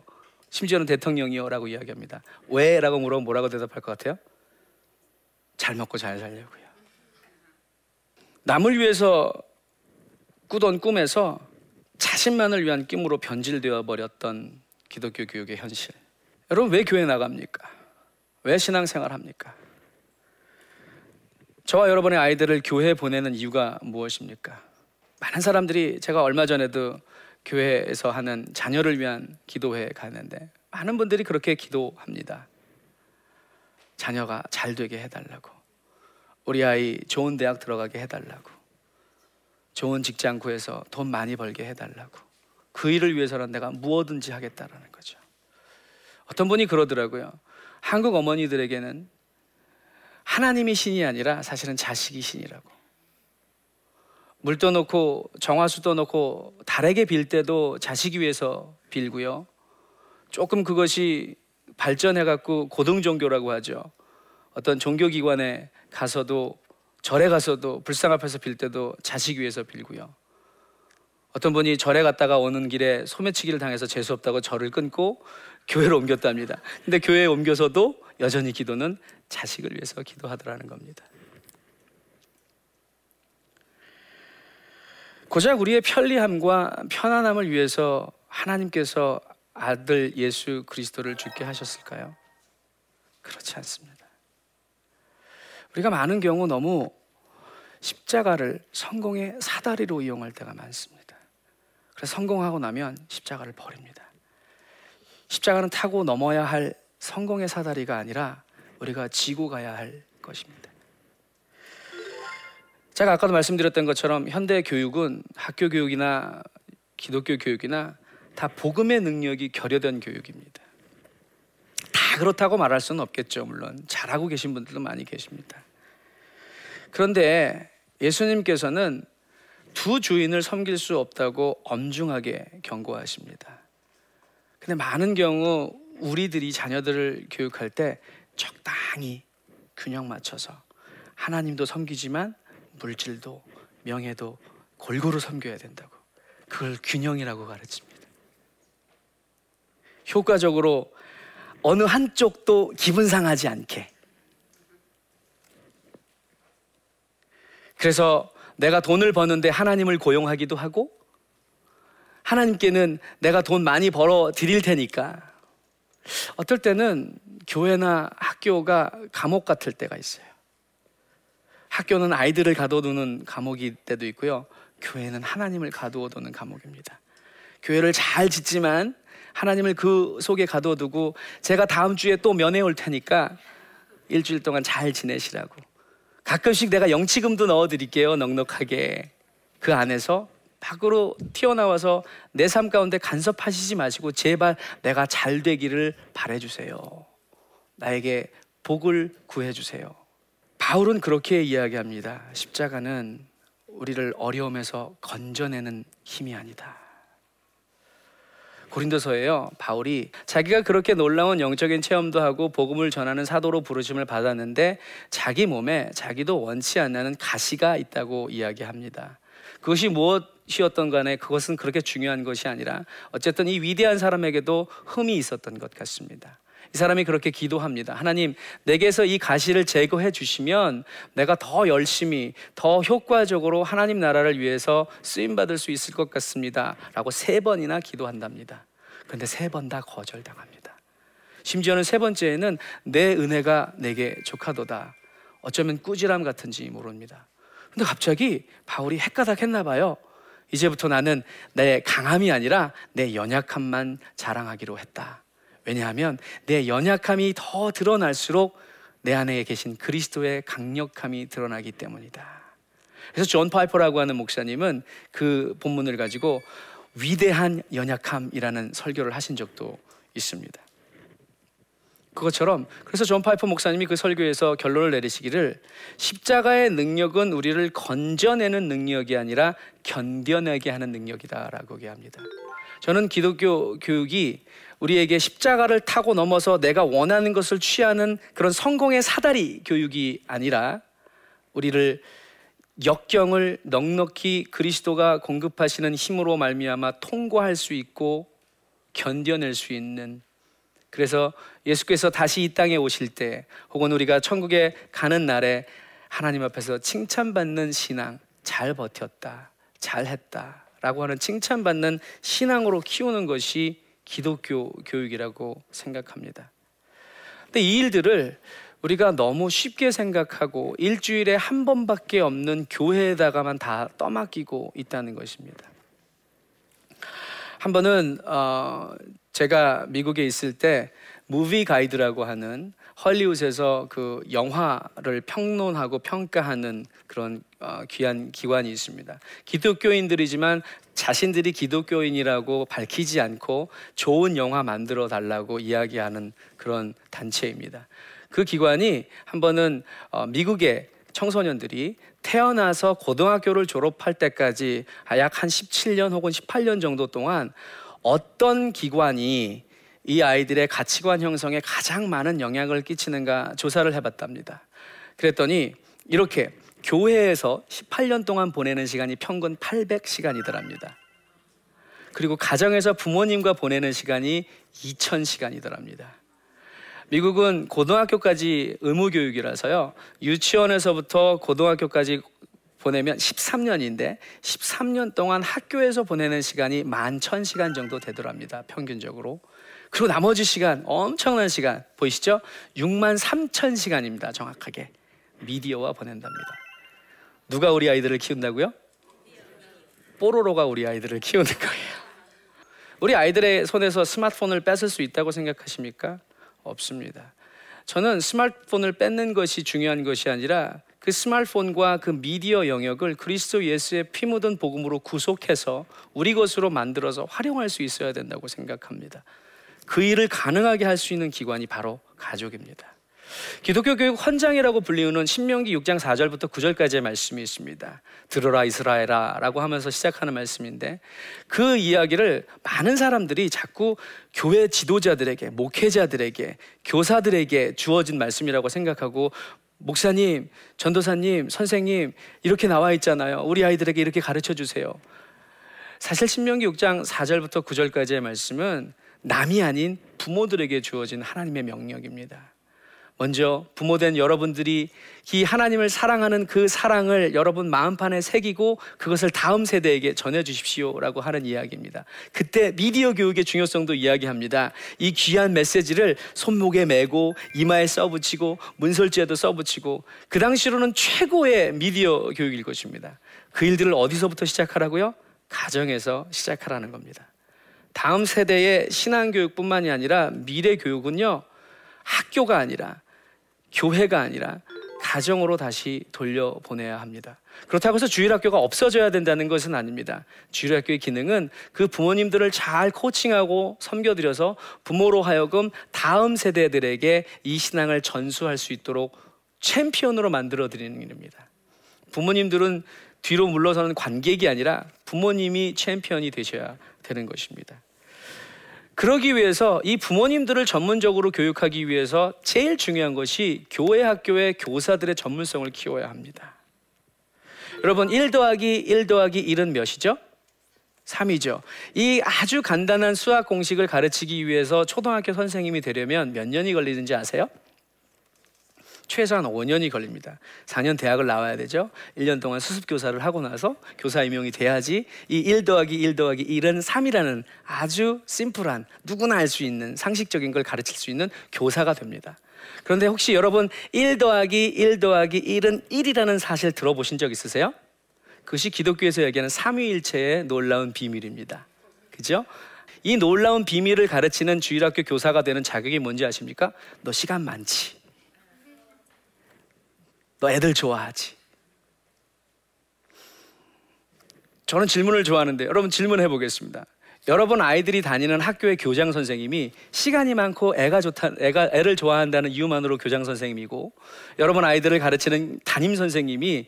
심지어는 0.50 0.86
대통령이요라고 0.86 1.68
이야기합니다. 1.68 2.22
왜라고 2.48 3.00
물어보면 3.00 3.24
뭐라고 3.24 3.50
대답할 3.50 3.82
것 3.82 3.98
같아요? 3.98 4.18
잘 5.58 5.76
먹고 5.76 5.98
잘 5.98 6.20
살려고요. 6.20 6.64
남을 8.44 8.78
위해서 8.78 9.32
꾸던 10.48 10.80
꿈에서 10.80 11.40
자신만을 11.98 12.66
위한 12.66 12.86
꿈으로 12.86 13.20
변질되어 13.20 13.84
버렸던 13.84 14.62
기독교 14.90 15.26
교육의 15.26 15.58
현실. 15.58 15.94
여러분 16.52 16.72
왜 16.72 16.84
교회 16.84 17.06
나갑니까? 17.06 17.68
왜 18.44 18.58
신앙생활 18.58 19.14
합니까? 19.14 19.56
저와 21.66 21.90
여러분의 21.90 22.20
아이들을 22.20 22.62
교회에 22.66 22.94
보내는 22.94 23.36
이유가 23.36 23.80
무엇입니까? 23.82 24.62
많은 25.22 25.40
사람들이 25.40 26.02
제가 26.02 26.22
얼마 26.22 26.46
전에도 26.46 27.00
교회에서 27.46 28.12
하는 28.12 28.46
자녀를 28.54 29.00
위한 29.00 29.38
기도회에 29.48 29.90
갔는데 29.96 30.52
많은 30.72 30.98
분들이 30.98 31.24
그렇게 31.24 31.56
기도합니다. 31.56 32.48
자녀가 33.96 34.44
잘 34.50 34.76
되게 34.76 35.00
해달라고. 35.00 35.52
우리 36.46 36.64
아이 36.66 36.98
좋은 37.08 37.38
대학 37.38 37.60
들어가게 37.60 38.00
해달라고. 38.00 38.52
좋은 39.74 40.04
직장 40.04 40.40
구해서 40.40 40.84
돈 40.92 41.08
많이 41.08 41.38
벌게 41.38 41.66
해달라고. 41.66 42.20
그 42.74 42.92
일을 42.92 43.16
위해서는 43.16 43.52
내가 43.52 43.72
무엇든지 43.72 44.34
하겠다라는 44.34 44.92
거죠. 44.92 45.18
어떤 46.26 46.50
분이 46.50 46.66
그러더라고요. 46.66 47.32
한국 47.80 48.16
어머니들에게는 48.16 49.10
하나님이 50.34 50.74
신이 50.74 51.06
아니라 51.06 51.44
사실은 51.44 51.76
자식이 51.76 52.20
신이라고. 52.20 52.68
물 54.42 54.58
떠놓고 54.58 55.30
정화수 55.40 55.84
떠놓고 55.84 56.58
달에게 56.66 57.06
빌 57.06 57.30
때도 57.30 57.78
자식이 57.78 58.20
위해서 58.20 58.76
빌고요. 58.90 59.46
조금 60.32 60.64
그것이 60.64 61.36
발전해 61.78 62.24
갖고 62.24 62.68
고등 62.68 63.04
종교라고 63.04 63.52
하죠. 63.52 63.84
어떤 64.56 64.80
종교 64.80 65.08
기관에 65.08 65.70
가서도 65.92 66.58
절에 67.04 67.30
가서도 67.30 67.84
불상 67.84 68.12
앞에서 68.12 68.40
빌 68.40 68.58
때도 68.58 68.96
자식 69.04 69.38
위해서 69.38 69.62
빌고요. 69.62 70.16
어떤 71.34 71.54
분이 71.54 71.78
절에 71.78 72.02
갔다가 72.02 72.40
오는 72.40 72.70
길에 72.70 73.06
소매치기를 73.06 73.60
당해서 73.60 73.86
재수 73.86 74.14
없다고 74.14 74.42
절을 74.42 74.72
끊고 74.72 75.24
교회로 75.68 75.96
옮겼답니다. 75.98 76.60
근데 76.86 76.98
교회에 76.98 77.28
옮겨서도 77.28 78.02
여전히 78.20 78.52
기도는 78.52 78.98
자식을 79.34 79.72
위해서 79.72 80.02
기도하더라는 80.02 80.68
겁니다. 80.68 81.04
고작 85.28 85.60
우리의 85.60 85.82
편리함과 85.82 86.84
편안함을 86.92 87.50
위해서 87.50 88.12
하나님께서 88.28 89.20
아들 89.56 90.16
예수 90.16 90.64
그리스도를 90.68 91.16
죽게 91.16 91.44
하셨을까요? 91.44 92.16
그렇지 93.22 93.56
않습니다. 93.56 94.06
우리가 95.74 95.90
많은 95.90 96.20
경우 96.20 96.46
너무 96.46 96.92
십자가를 97.80 98.64
성공의 98.72 99.38
사다리로 99.42 100.02
이용할 100.02 100.32
때가 100.32 100.54
많습니다. 100.54 101.18
그래서 101.96 102.16
성공하고 102.16 102.60
나면 102.60 102.96
십자가를 103.08 103.54
버립니다. 103.54 104.04
십자가는 105.30 105.70
타고 105.72 106.04
넘어야 106.04 106.46
할 106.46 106.76
성공의 107.00 107.48
사다리가 107.48 107.98
아니라 107.98 108.43
우리가 108.84 109.08
지고 109.08 109.48
가야 109.48 109.76
할 109.76 110.04
것입니다. 110.22 110.70
제가 112.94 113.14
아까도 113.14 113.34
말씀드렸던 113.34 113.86
것처럼 113.86 114.28
현대 114.30 114.62
교육은 114.62 115.24
학교 115.36 115.70
교육이나 115.70 116.44
기독교 116.98 117.38
교육이나 117.38 117.98
다 118.36 118.48
복음의 118.48 119.02
능력이 119.02 119.50
결여된 119.50 120.00
교육입니다. 120.00 120.62
다 121.92 122.18
그렇다고 122.20 122.58
말할 122.58 122.82
수는 122.82 123.02
없겠죠. 123.02 123.46
물론 123.46 123.84
잘하고 123.88 124.28
계신 124.28 124.54
분들도 124.54 124.80
많이 124.80 125.06
계십니다. 125.06 125.64
그런데 126.92 127.72
예수님께서는 128.02 129.04
두 129.74 130.00
주인을 130.02 130.44
섬길 130.44 130.78
수 130.78 131.00
없다고 131.00 131.62
엄중하게 131.64 132.60
경고하십니다. 132.62 133.60
근데 134.60 134.76
많은 134.76 135.16
경우 135.16 135.74
우리들이 136.00 136.52
자녀들을 136.52 137.28
교육할 137.32 137.70
때 137.70 138.00
적당히 138.36 139.24
균형 139.76 140.08
맞춰서 140.08 140.62
하나님도 141.16 141.66
섬기지만 141.66 142.36
물질도 142.80 143.44
명예도 143.84 144.38
골고루 144.78 145.20
섬겨야 145.20 145.58
된다고. 145.58 145.96
그걸 146.50 146.78
균형이라고 146.84 147.48
가르칩니다. 147.48 147.94
효과적으로 150.14 150.94
어느 151.62 151.84
한쪽도 151.84 152.74
기분 152.78 153.08
상하지 153.08 153.48
않게. 153.48 153.90
그래서 157.78 158.32
내가 158.56 158.80
돈을 158.82 159.14
버는데 159.14 159.50
하나님을 159.50 159.98
고용하기도 159.98 160.56
하고 160.56 160.92
하나님께는 162.24 163.00
내가 163.20 163.42
돈 163.42 163.64
많이 163.64 163.90
벌어 163.90 164.32
드릴 164.34 164.62
테니까 164.62 165.34
어떨 166.36 166.60
때는 166.60 167.18
교회나 167.48 168.10
학교가 168.18 168.92
감옥 169.12 169.46
같을 169.46 169.72
때가 169.74 169.98
있어요. 169.98 170.26
학교는 171.70 172.14
아이들을 172.14 172.54
가둬두는 172.54 173.26
감옥일 173.26 173.76
때도 173.76 174.06
있고요. 174.08 174.46
교회는 174.82 175.24
하나님을 175.24 175.72
가두어두는 175.72 176.32
감옥입니다. 176.32 177.00
교회를 177.64 177.94
잘 177.94 178.30
짓지만 178.30 178.96
하나님을 179.34 179.74
그 179.74 180.20
속에 180.22 180.46
가둬두고 180.46 181.16
제가 181.42 181.66
다음 181.66 181.96
주에 181.96 182.16
또 182.18 182.34
면회 182.34 182.62
올 182.62 182.76
테니까 182.76 183.38
일주일 184.10 184.42
동안 184.44 184.62
잘 184.64 184.94
지내시라고. 184.94 185.56
가끔씩 186.24 186.70
내가 186.70 186.90
영치금도 186.90 187.48
넣어 187.48 187.68
드릴게요. 187.68 188.16
넉넉하게. 188.16 189.12
그 189.60 189.74
안에서 189.74 190.30
밖으로 190.60 191.16
튀어나와서 191.34 192.04
내 192.32 192.48
삶 192.48 192.70
가운데 192.70 192.98
간섭하시지 192.98 193.76
마시고 193.76 194.12
제발 194.12 194.56
내가 194.82 195.06
잘 195.06 195.42
되기를 195.42 195.96
바래 196.14 196.40
주세요. 196.40 197.06
나에게 197.84 198.28
복을 198.64 199.12
구해주세요. 199.28 199.94
바울은 200.58 201.02
그렇게 201.02 201.44
이야기합니다. 201.44 202.24
십자가는 202.32 203.20
우리를 203.68 204.14
어려움에서 204.18 204.96
건져내는 205.02 205.84
힘이 206.06 206.34
아니다. 206.34 206.78
고린도서에요. 208.70 209.52
바울이 209.60 210.12
자기가 210.26 210.62
그렇게 210.62 210.94
놀라운 210.94 211.40
영적인 211.40 211.82
체험도 211.82 212.22
하고 212.22 212.50
복음을 212.50 212.90
전하는 212.90 213.26
사도로 213.26 213.62
부르심을 213.62 214.06
받았는데 214.06 214.80
자기 215.10 215.46
몸에 215.46 215.92
자기도 215.94 216.42
원치 216.42 216.80
않는 216.80 217.18
가시가 217.20 217.76
있다고 217.78 218.30
이야기합니다. 218.32 219.20
그것이 219.60 219.90
무엇이었던 219.90 220.90
간에 220.90 221.18
그것은 221.18 221.58
그렇게 221.58 221.82
중요한 221.82 222.24
것이 222.24 222.48
아니라 222.48 222.86
어쨌든 223.12 223.48
이 223.48 223.60
위대한 223.60 224.00
사람에게도 224.00 224.68
흠이 224.86 225.18
있었던 225.18 225.60
것 225.60 225.72
같습니다. 225.72 226.40
이 226.74 226.78
사람이 226.78 227.04
그렇게 227.04 227.30
기도합니다. 227.30 227.94
하나님, 227.94 228.34
내게서 228.64 229.06
이 229.06 229.20
가시를 229.20 229.66
제거해 229.66 230.10
주시면 230.10 230.84
내가 231.14 231.36
더 231.36 231.68
열심히, 231.68 232.34
더 232.56 232.82
효과적으로 232.82 233.64
하나님 233.64 234.00
나라를 234.00 234.40
위해서 234.40 234.88
쓰임 235.04 235.36
받을 235.36 235.60
수 235.60 235.70
있을 235.70 235.94
것 235.94 236.10
같습니다. 236.10 236.76
라고 236.96 237.12
세 237.12 237.40
번이나 237.40 237.80
기도한답니다. 237.80 238.66
근데 239.08 239.28
세 239.28 239.50
번 239.50 239.70
다 239.70 239.82
거절당합니다. 239.82 240.76
심지어는 241.44 241.84
세 241.84 242.00
번째에는 242.00 242.58
내 242.86 243.14
은혜가 243.14 243.74
내게 243.78 244.16
족하도다. 244.26 244.96
어쩌면 245.42 245.80
꾸지람 245.80 246.24
같은지 246.24 246.68
모릅니다. 246.72 247.28
근데 247.70 247.86
갑자기 247.86 248.48
바울이 248.66 248.98
헷가닥했나 248.98 249.62
봐요. 249.62 249.98
이제부터 250.52 250.88
나는 250.88 251.22
내 251.54 251.82
강함이 251.82 252.32
아니라 252.32 252.72
내 252.94 253.14
연약함만 253.14 254.00
자랑하기로 254.16 254.80
했다. 254.80 255.24
왜냐하면 255.66 256.18
내 256.46 256.68
연약함이 256.68 257.34
더 257.36 257.72
드러날수록 257.72 258.58
내 259.02 259.14
안에 259.14 259.44
계신 259.44 259.76
그리스도의 259.76 260.44
강력함이 260.46 261.28
드러나기 261.28 261.72
때문이다. 261.72 262.44
그래서 263.12 263.28
존 263.28 263.50
파이퍼라고 263.50 264.00
하는 264.00 264.16
목사님은 264.16 264.84
그 265.12 265.56
본문을 265.60 265.98
가지고 265.98 266.42
위대한 266.96 267.62
연약함이라는 267.74 268.72
설교를 268.74 269.12
하신 269.12 269.36
적도 269.36 269.78
있습니다. 270.16 270.62
그것처럼 272.14 272.68
그래서 272.86 273.06
존 273.06 273.22
파이퍼 273.22 273.48
목사님이 273.48 273.88
그 273.88 273.96
설교에서 273.96 274.56
결론을 274.56 274.92
내리시기를 274.92 275.60
십자가의 275.98 276.70
능력은 276.70 277.34
우리를 277.34 277.70
건져내는 277.72 278.68
능력이 278.68 279.18
아니라 279.18 279.56
견뎌내게 279.82 280.70
하는 280.70 280.92
능력이다라고 280.92 281.76
얘기합니다. 281.78 282.22
저는 282.82 283.10
기독교 283.10 283.80
교육이 283.80 284.42
우리에게 284.84 285.18
십자가를 285.18 285.80
타고 285.80 286.14
넘어서 286.14 286.60
내가 286.60 286.84
원하는 286.84 287.32
것을 287.32 287.60
취하는 287.60 288.18
그런 288.34 288.52
성공의 288.52 289.02
사다리 289.02 289.62
교육이 289.64 290.24
아니라 290.28 290.82
우리를 291.54 292.02
역경을 292.84 293.60
넉넉히 293.64 294.44
그리스도가 294.52 295.20
공급하시는 295.20 295.96
힘으로 295.96 296.36
말미암아 296.36 297.00
통과할 297.00 297.56
수 297.56 297.74
있고 297.74 298.28
견뎌낼 298.92 299.56
수 299.56 299.72
있는. 299.72 300.22
그래서 300.90 301.32
예수께서 301.66 302.10
다시 302.10 302.44
이 302.44 302.54
땅에 302.54 302.76
오실 302.76 303.08
때 303.08 303.46
혹은 303.70 303.94
우리가 303.94 304.20
천국에 304.20 304.76
가는 304.92 305.26
날에 305.26 305.66
하나님 306.10 306.44
앞에서 306.44 306.80
칭찬받는 306.80 307.72
신앙 307.72 308.20
잘 308.44 308.74
버텼다 308.74 309.50
잘했다 309.80 310.66
라고 310.82 311.04
하는 311.04 311.18
칭찬받는 311.18 312.00
신앙으로 312.22 312.82
키우는 312.82 313.28
것이 313.28 313.82
기독교 314.06 314.72
교육이라고 314.86 315.62
생각합니다. 315.72 316.52
근데 317.46 317.62
이 317.62 317.80
일들을 317.80 318.40
우리가 318.82 319.12
너무 319.12 319.50
쉽게 319.50 319.92
생각하고 319.92 320.76
일주일에 320.78 321.36
한 321.36 321.66
번밖에 321.66 322.20
없는 322.20 322.66
교회에다가만 322.70 323.58
다 323.58 323.88
떠맡기고 323.98 324.74
있다는 324.76 325.16
것입니다. 325.16 325.70
한 327.60 327.72
번은 327.72 328.20
어 328.26 328.94
제가 329.32 329.86
미국에 329.88 330.26
있을 330.26 330.54
때 330.54 330.92
무비 331.28 331.64
가이드라고 331.64 332.26
하는 332.26 332.74
헐리우드에서 333.04 333.88
그 333.90 334.22
영화를 334.32 335.22
평론하고 335.22 336.00
평가하는 336.00 336.86
그런 337.08 337.44
어, 337.60 337.84
귀한 337.90 338.32
기관이 338.32 338.72
있습니다. 338.72 339.20
기독교인들이지만 339.46 340.62
자신들이 340.94 341.52
기독교인이라고 341.52 342.66
밝히지 342.66 343.20
않고 343.20 343.70
좋은 343.96 344.38
영화 344.38 344.64
만들어 344.64 345.08
달라고 345.08 345.60
이야기하는 345.60 346.34
그런 346.58 346.94
단체입니다. 347.10 347.88
그 348.30 348.44
기관이 348.44 349.06
한 349.26 349.42
번은 349.42 349.84
어, 350.10 350.26
미국의 350.28 350.90
청소년들이 351.14 351.96
태어나서 352.24 352.96
고등학교를 352.96 353.66
졸업할 353.68 354.14
때까지 354.16 354.86
약 355.18 355.44
한 355.44 355.50
17년 355.50 356.12
혹은 356.12 356.32
18년 356.32 356.82
정도 356.82 357.08
동안 357.08 357.52
어떤 358.02 358.72
기관이 358.72 359.64
이 360.06 360.22
아이들의 360.22 360.68
가치관 360.68 361.22
형성에 361.22 361.62
가장 361.64 362.10
많은 362.10 362.42
영향을 362.42 362.82
끼치는가 362.82 363.54
조사를 363.58 363.92
해봤답니다. 363.94 364.66
그랬더니 365.16 365.74
이렇게 366.08 366.52
교회에서 366.84 367.64
18년 367.70 368.26
동안 368.26 368.52
보내는 368.52 368.86
시간이 368.86 369.16
평균 369.16 369.56
800시간이더랍니다. 369.58 370.94
그리고 372.14 372.36
가정에서 372.36 372.94
부모님과 372.94 373.54
보내는 373.54 373.92
시간이 373.92 374.46
2000시간이더랍니다. 374.74 376.06
미국은 377.10 377.68
고등학교까지 377.68 378.78
의무 378.82 379.12
교육이라서요. 379.12 379.94
유치원에서부터 380.22 381.38
고등학교까지 381.38 382.22
보내면 382.80 383.18
13년인데 383.18 384.18
13년 384.42 385.16
동안 385.16 385.42
학교에서 385.42 386.04
보내는 386.04 386.42
시간이 386.42 386.84
11,000시간 386.84 387.74
정도 387.74 388.00
되더랍니다. 388.00 388.64
평균적으로. 388.68 389.40
그리고 389.90 390.08
나머지 390.08 390.44
시간 390.44 390.84
엄청난 390.86 391.48
시간 391.48 391.84
보이시죠? 391.98 392.42
6만 392.76 393.18
3천 393.18 393.78
시간입니다. 393.78 394.32
정확하게 394.32 394.90
미디어와 395.40 395.94
보낸답니다. 395.94 396.63
누가 397.50 397.72
우리 397.72 397.90
아이들을 397.90 398.18
키운다고요? 398.18 398.74
뽀로로가 400.20 400.66
우리 400.66 400.88
아이들을 400.88 401.20
키우는 401.20 401.52
거예요. 401.52 401.94
우리 403.00 403.16
아이들의 403.16 403.66
손에서 403.66 404.06
스마트폰을 404.06 404.62
뺏을 404.62 404.90
수 404.90 405.02
있다고 405.02 405.32
생각하십니까? 405.32 406.20
없습니다. 406.64 407.34
저는 407.86 408.22
스마트폰을 408.22 408.94
뺏는 408.94 409.34
것이 409.34 409.64
중요한 409.64 410.04
것이 410.04 410.30
아니라 410.30 410.82
그 411.00 411.12
스마트폰과 411.12 411.98
그 411.98 412.12
미디어 412.12 412.68
영역을 412.68 413.16
그리스도 413.16 413.66
예수의 413.66 414.06
피 414.14 414.26
묻은 414.26 414.56
복음으로 414.56 415.00
구속해서 415.00 415.86
우리 416.14 416.34
것으로 416.34 416.70
만들어서 416.70 417.26
활용할 417.30 417.68
수 417.68 417.84
있어야 417.84 418.14
된다고 418.14 418.48
생각합니다. 418.48 419.26
그 419.86 420.02
일을 420.02 420.30
가능하게 420.30 420.86
할 420.86 420.98
수 420.98 421.12
있는 421.12 421.30
기관이 421.30 421.68
바로 421.68 422.00
가족입니다. 422.16 422.93
기독교 423.62 423.96
교육 423.96 424.14
헌장이라고 424.14 424.82
불리우는 424.82 425.26
신명기 425.26 425.76
6장 425.78 426.00
4절부터 426.00 426.50
9절까지의 426.52 427.02
말씀이 427.02 427.42
있습니다. 427.42 428.02
들어라 428.30 428.66
이스라엘아 428.66 429.40
라고 429.40 429.62
하면서 429.62 429.90
시작하는 429.90 430.34
말씀인데 430.34 431.00
그 431.48 431.78
이야기를 431.78 432.46
많은 432.64 432.96
사람들이 432.96 433.50
자꾸 433.50 433.96
교회 434.34 434.68
지도자들에게 434.68 435.52
목회자들에게 435.52 436.58
교사들에게 436.86 437.76
주어진 437.76 438.18
말씀이라고 438.18 438.70
생각하고 438.70 439.32
목사님, 439.78 440.50
전도사님, 440.78 441.50
선생님 441.50 442.14
이렇게 442.44 442.68
나와 442.68 442.94
있잖아요. 442.94 443.42
우리 443.46 443.66
아이들에게 443.66 444.02
이렇게 444.02 444.22
가르쳐 444.22 444.54
주세요. 444.54 444.94
사실 446.00 446.28
신명기 446.28 446.68
6장 446.68 447.06
4절부터 447.06 447.66
9절까지의 447.66 448.22
말씀은 448.22 448.94
남이 449.22 449.64
아닌 449.64 449.98
부모들에게 450.18 450.82
주어진 450.82 451.22
하나님의 451.22 451.64
명령입니다. 451.64 452.53
먼저 453.18 453.66
부모된 453.76 454.18
여러분들이 454.18 454.90
이 455.32 455.44
하나님을 455.44 455.90
사랑하는 455.90 456.46
그 456.48 456.68
사랑을 456.68 457.34
여러분 457.34 457.70
마음판에 457.70 458.20
새기고 458.20 458.80
그것을 458.98 459.30
다음 459.30 459.64
세대에게 459.64 460.16
전해 460.16 460.44
주십시오라고 460.44 461.22
하는 461.22 461.46
이야기입니다. 461.46 462.04
그때 462.34 462.76
미디어 462.76 463.14
교육의 463.14 463.46
중요성도 463.46 463.94
이야기합니다. 463.94 464.72
이 465.00 465.14
귀한 465.14 465.54
메시지를 465.54 466.18
손목에 466.34 466.86
메고 466.86 467.34
이마에 467.56 467.88
써붙이고 467.88 468.58
문설지에도 468.78 469.36
써붙이고 469.36 470.04
그 470.28 470.40
당시로는 470.40 470.94
최고의 470.94 471.74
미디어 471.74 472.30
교육일 472.36 472.64
것입니다. 472.64 473.20
그 473.52 473.66
일들을 473.66 473.94
어디서부터 473.94 474.46
시작하라고요? 474.46 475.14
가정에서 475.48 476.26
시작하라는 476.32 476.92
겁니다. 476.92 477.28
다음 477.94 478.26
세대의 478.26 478.88
신앙 478.90 479.32
교육뿐만이 479.32 479.90
아니라 479.92 480.32
미래 480.34 480.76
교육은요, 480.76 481.44
학교가 482.04 482.58
아니라 482.58 483.03
교회가 483.74 484.22
아니라 484.22 484.60
가정으로 485.02 485.58
다시 485.58 486.04
돌려보내야 486.14 487.02
합니다. 487.02 487.38
그렇다고 487.68 487.96
해서 487.96 488.08
주일학교가 488.08 488.58
없어져야 488.58 489.12
된다는 489.12 489.50
것은 489.50 489.76
아닙니다. 489.76 490.24
주일학교의 490.52 491.00
기능은 491.00 491.50
그 491.74 491.88
부모님들을 491.88 492.50
잘 492.52 492.90
코칭하고 492.90 493.78
섬겨드려서 493.82 494.56
부모로 494.86 495.22
하여금 495.22 495.70
다음 495.92 496.38
세대들에게 496.38 497.26
이 497.44 497.58
신앙을 497.58 498.02
전수할 498.02 498.58
수 498.58 498.72
있도록 498.72 499.18
챔피언으로 499.60 500.30
만들어 500.30 500.70
드리는 500.70 501.02
일입니다. 501.02 501.50
부모님들은 502.12 502.84
뒤로 503.22 503.48
물러서는 503.48 503.96
관객이 503.96 504.48
아니라 504.48 504.86
부모님이 505.06 505.76
챔피언이 505.76 506.32
되셔야 506.32 506.78
되는 507.02 507.26
것입니다. 507.26 507.82
그러기 508.96 509.36
위해서 509.36 509.82
이 509.84 509.98
부모님들을 509.98 510.66
전문적으로 510.66 511.32
교육하기 511.32 511.88
위해서 511.88 512.34
제일 512.44 512.78
중요한 512.78 513.14
것이 513.14 513.66
교회 513.72 514.04
학교의 514.04 514.56
교사들의 514.56 515.16
전문성을 515.16 515.70
키워야 515.72 516.10
합니다. 516.10 516.56
여러분 517.84 518.10
1 518.10 518.32
더하기 518.32 518.76
1 518.76 519.08
더하기 519.08 519.46
1은 519.46 519.72
몇이죠? 519.72 520.18
3이죠. 521.06 521.62
이 521.96 522.22
아주 522.24 522.62
간단한 522.62 523.16
수학 523.16 523.48
공식을 523.48 523.88
가르치기 523.88 524.48
위해서 524.48 524.86
초등학교 524.86 525.34
선생님이 525.34 525.82
되려면 525.82 526.32
몇 526.32 526.48
년이 526.48 526.74
걸리는지 526.74 527.14
아세요? 527.14 527.50
최소한 529.14 529.46
5년이 529.46 529.92
걸립니다. 529.92 530.40
4년 530.66 530.98
대학을 530.98 531.28
나와야 531.28 531.56
되죠. 531.56 531.92
1년 532.18 532.42
동안 532.42 532.60
수습 532.60 532.88
교사를 532.88 533.24
하고 533.24 533.42
나서 533.42 533.76
교사 534.00 534.24
임용이 534.24 534.50
돼야지 534.50 535.06
이 535.30 535.44
1 535.44 535.66
더하기 535.66 535.94
1 535.94 536.16
더하기 536.16 536.44
1은 536.44 536.82
3이라는 536.82 537.44
아주 537.64 538.22
심플한 538.26 538.86
누구나 539.04 539.36
알 539.36 539.48
수 539.48 539.64
있는 539.64 539.96
상식적인 539.96 540.52
걸 540.52 540.64
가르칠 540.64 540.98
수 540.98 541.12
있는 541.12 541.30
교사가 541.52 541.94
됩니다. 541.94 542.40
그런데 542.84 543.06
혹시 543.06 543.36
여러분 543.36 543.70
1 543.92 544.18
더하기 544.18 544.66
1 544.66 545.00
더하기 545.00 545.42
1은 545.42 545.88
1이라는 545.92 546.40
사실 546.40 546.72
들어보신 546.72 547.20
적 547.20 547.32
있으세요? 547.32 547.72
그것이 548.46 548.72
기독교에서 548.72 549.22
얘기하는 549.22 549.48
삼위일체의 549.48 550.46
놀라운 550.46 550.92
비밀입니다. 550.92 551.68
그죠? 552.10 552.46
이 553.04 553.18
놀라운 553.18 553.64
비밀을 553.64 554.08
가르치는 554.08 554.60
주일학교 554.60 555.04
교사가 555.04 555.44
되는 555.44 555.62
자격이 555.62 556.00
뭔지 556.00 556.26
아십니까? 556.26 556.72
너 557.02 557.12
시간 557.12 557.44
많지. 557.44 558.03
너 560.44 560.52
애들 560.52 560.74
좋아하지. 560.74 561.36
저는 564.66 564.88
질문을 564.88 565.24
좋아하는데 565.24 565.64
여러분 565.64 565.90
질문해 565.90 566.28
보겠습니다. 566.28 566.86
여러분 567.30 567.62
아이들이 567.62 568.02
다니는 568.02 568.42
학교의 568.42 568.76
교장 568.76 569.14
선생님이 569.14 569.72
시간이 569.92 570.34
많고 570.34 570.76
애가 570.76 571.00
좋다, 571.00 571.36
애가 571.40 571.70
애를 571.72 571.96
좋아한다는 571.96 572.52
이유만으로 572.52 572.98
교장 572.98 573.24
선생님이고 573.24 573.94
여러분 574.40 574.66
아이들을 574.66 575.00
가르치는 575.00 575.62
담임 575.64 575.96
선생님이 575.96 576.68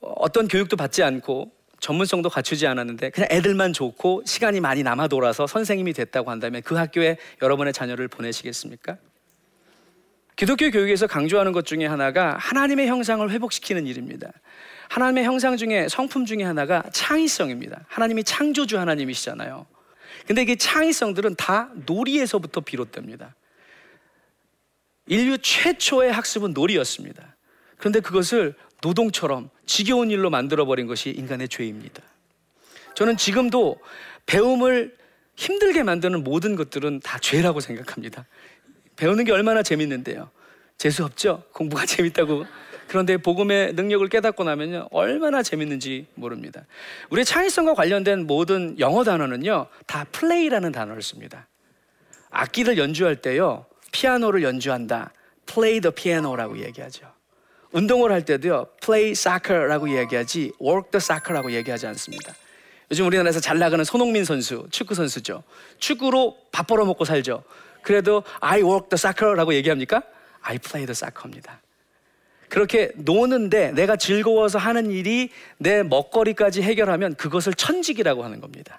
어떤 0.00 0.48
교육도 0.48 0.78
받지 0.78 1.02
않고 1.02 1.52
전문성도 1.80 2.30
갖추지 2.30 2.66
않았는데 2.66 3.10
그냥 3.10 3.28
애들만 3.30 3.74
좋고 3.74 4.22
시간이 4.24 4.60
많이 4.60 4.82
남아 4.82 5.08
돌아서 5.08 5.46
선생님이 5.46 5.92
됐다고 5.92 6.30
한다면 6.30 6.62
그 6.62 6.74
학교에 6.74 7.18
여러분의 7.42 7.74
자녀를 7.74 8.08
보내시겠습니까? 8.08 8.96
기독교 10.38 10.70
교육에서 10.70 11.08
강조하는 11.08 11.50
것 11.50 11.66
중에 11.66 11.84
하나가 11.84 12.36
하나님의 12.38 12.86
형상을 12.86 13.28
회복시키는 13.28 13.88
일입니다. 13.88 14.30
하나님의 14.88 15.24
형상 15.24 15.56
중에 15.56 15.88
성품 15.88 16.26
중에 16.26 16.44
하나가 16.44 16.84
창의성입니다. 16.92 17.86
하나님이 17.88 18.22
창조주 18.22 18.78
하나님이시잖아요. 18.78 19.66
근데 20.28 20.42
이게 20.42 20.54
창의성들은 20.54 21.34
다 21.34 21.72
놀이에서부터 21.86 22.60
비롯됩니다. 22.60 23.34
인류 25.08 25.38
최초의 25.38 26.12
학습은 26.12 26.52
놀이였습니다. 26.52 27.36
그런데 27.76 27.98
그것을 27.98 28.54
노동처럼 28.80 29.50
지겨운 29.66 30.12
일로 30.12 30.30
만들어버린 30.30 30.86
것이 30.86 31.10
인간의 31.10 31.48
죄입니다. 31.48 32.00
저는 32.94 33.16
지금도 33.16 33.80
배움을 34.26 34.96
힘들게 35.34 35.82
만드는 35.82 36.22
모든 36.22 36.54
것들은 36.54 37.00
다 37.00 37.18
죄라고 37.18 37.58
생각합니다. 37.58 38.24
배우는 38.98 39.24
게 39.24 39.32
얼마나 39.32 39.62
재밌는데요. 39.62 40.30
재수 40.76 41.04
없죠? 41.04 41.44
공부가 41.52 41.86
재밌다고. 41.86 42.44
그런데 42.88 43.16
복음의 43.16 43.74
능력을 43.74 44.06
깨닫고 44.08 44.44
나면요. 44.44 44.88
얼마나 44.90 45.42
재밌는지 45.42 46.06
모릅니다. 46.14 46.64
우리의 47.10 47.24
창의성과 47.24 47.74
관련된 47.74 48.26
모든 48.26 48.78
영어 48.78 49.04
단어는요. 49.04 49.66
다 49.86 50.04
플레이라는 50.10 50.72
단어를 50.72 51.02
씁니다. 51.02 51.46
악기를 52.30 52.78
연주할 52.78 53.16
때요. 53.16 53.66
피아노를 53.92 54.42
연주한다. 54.42 55.12
play 55.46 55.80
the 55.80 55.94
piano라고 55.94 56.58
얘기하죠. 56.58 57.06
운동을 57.72 58.10
할 58.10 58.24
때도요. 58.24 58.66
play 58.82 59.10
soccer라고 59.10 59.96
얘기하지 59.96 60.52
work 60.60 60.90
the 60.90 60.98
soccer라고 60.98 61.52
얘기하지 61.52 61.86
않습니다. 61.88 62.34
요즘 62.90 63.06
우리나라에서 63.06 63.40
잘 63.40 63.58
나가는 63.58 63.84
손흥민 63.84 64.24
선수, 64.24 64.66
축구 64.70 64.94
선수죠. 64.94 65.42
축구로 65.78 66.38
밥 66.50 66.66
벌어 66.66 66.86
먹고 66.86 67.04
살죠. 67.04 67.44
그래도 67.82 68.22
I 68.40 68.62
work 68.62 68.88
the 68.88 68.94
soccer라고 68.98 69.54
얘기합니까? 69.54 70.02
I 70.42 70.58
play 70.58 70.86
the 70.86 70.92
soccer입니다. 70.92 71.60
그렇게 72.48 72.92
노는데 72.96 73.72
내가 73.72 73.96
즐거워서 73.96 74.58
하는 74.58 74.90
일이 74.90 75.30
내 75.58 75.82
먹거리까지 75.82 76.62
해결하면 76.62 77.14
그것을 77.16 77.52
천직이라고 77.54 78.24
하는 78.24 78.40
겁니다. 78.40 78.78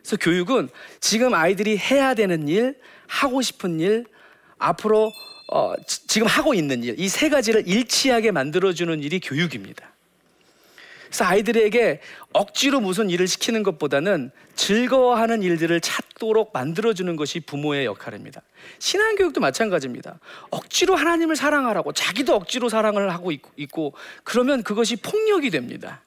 그래서 0.00 0.16
교육은 0.16 0.68
지금 1.00 1.34
아이들이 1.34 1.76
해야 1.76 2.14
되는 2.14 2.48
일, 2.48 2.76
하고 3.06 3.42
싶은 3.42 3.80
일, 3.80 4.06
앞으로 4.58 5.10
어, 5.52 5.74
지금 5.86 6.26
하고 6.26 6.54
있는 6.54 6.82
일, 6.82 6.98
이 6.98 7.08
세 7.08 7.28
가지를 7.28 7.68
일치하게 7.68 8.30
만들어주는 8.30 9.02
일이 9.02 9.20
교육입니다. 9.20 9.92
그래서 11.16 11.30
아이들에게 11.30 12.00
억지로 12.34 12.80
무슨 12.80 13.08
일을 13.08 13.26
시키는 13.26 13.62
것보다는 13.62 14.30
즐거워하는 14.54 15.42
일들을 15.42 15.80
찾도록 15.80 16.50
만들어주는 16.52 17.16
것이 17.16 17.40
부모의 17.40 17.86
역할입니다. 17.86 18.42
신앙교육도 18.80 19.40
마찬가지입니다. 19.40 20.18
억지로 20.50 20.94
하나님을 20.94 21.34
사랑하라고 21.34 21.94
자기도 21.94 22.34
억지로 22.34 22.68
사랑을 22.68 23.14
하고 23.14 23.32
있고 23.32 23.94
그러면 24.24 24.62
그것이 24.62 24.96
폭력이 24.96 25.48
됩니다. 25.48 26.02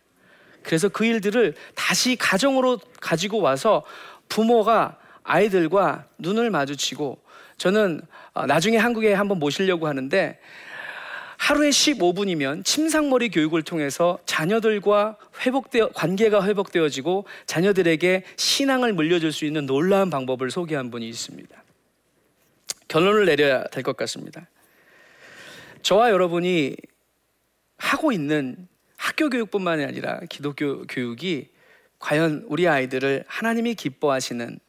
그래서 0.62 0.90
그 0.90 1.06
일들을 1.06 1.56
다시 1.74 2.16
가정으로 2.16 2.80
가지고 3.02 3.42
와서 3.42 3.84
부모가 4.28 5.00
아이들과 5.24 6.06
눈을 6.20 6.52
마주치고 6.52 7.20
저는 7.58 8.02
어, 8.34 8.46
나중에 8.46 8.78
한국에 8.78 9.16
한번 9.16 9.40
모시려고 9.40 9.88
하는데 9.88 10.40
하루에 11.40 11.70
15분이면 11.70 12.66
침상머리 12.66 13.30
교육을 13.30 13.64
통해서 13.64 14.20
자녀들과 14.26 15.18
회복되어 15.40 15.90
관계가 15.94 16.46
회복되어지고 16.46 17.26
자녀들에게 17.46 18.26
신앙을 18.36 18.92
물려줄 18.92 19.32
수 19.32 19.46
있는 19.46 19.66
놀라운 19.66 20.10
방법을 20.10 20.52
소개한 20.52 20.92
분이 20.92 21.08
있습니다. 21.08 21.64
결론을 22.90 23.26
내려야 23.26 23.64
될 23.64 23.84
것 23.84 23.96
같습니다. 23.96 24.48
저와 25.82 26.12
여러분이 26.12 26.76
하고 27.78 28.12
있는 28.12 28.68
학교 28.98 29.30
교육뿐만이 29.30 29.86
아니라 29.86 30.20
기독교 30.30 30.86
교육이 30.88 31.48
과연 32.00 32.44
우리 32.48 32.68
아이들을 32.68 33.24
하나님이 33.28 33.76
기뻐하시는 33.76 34.60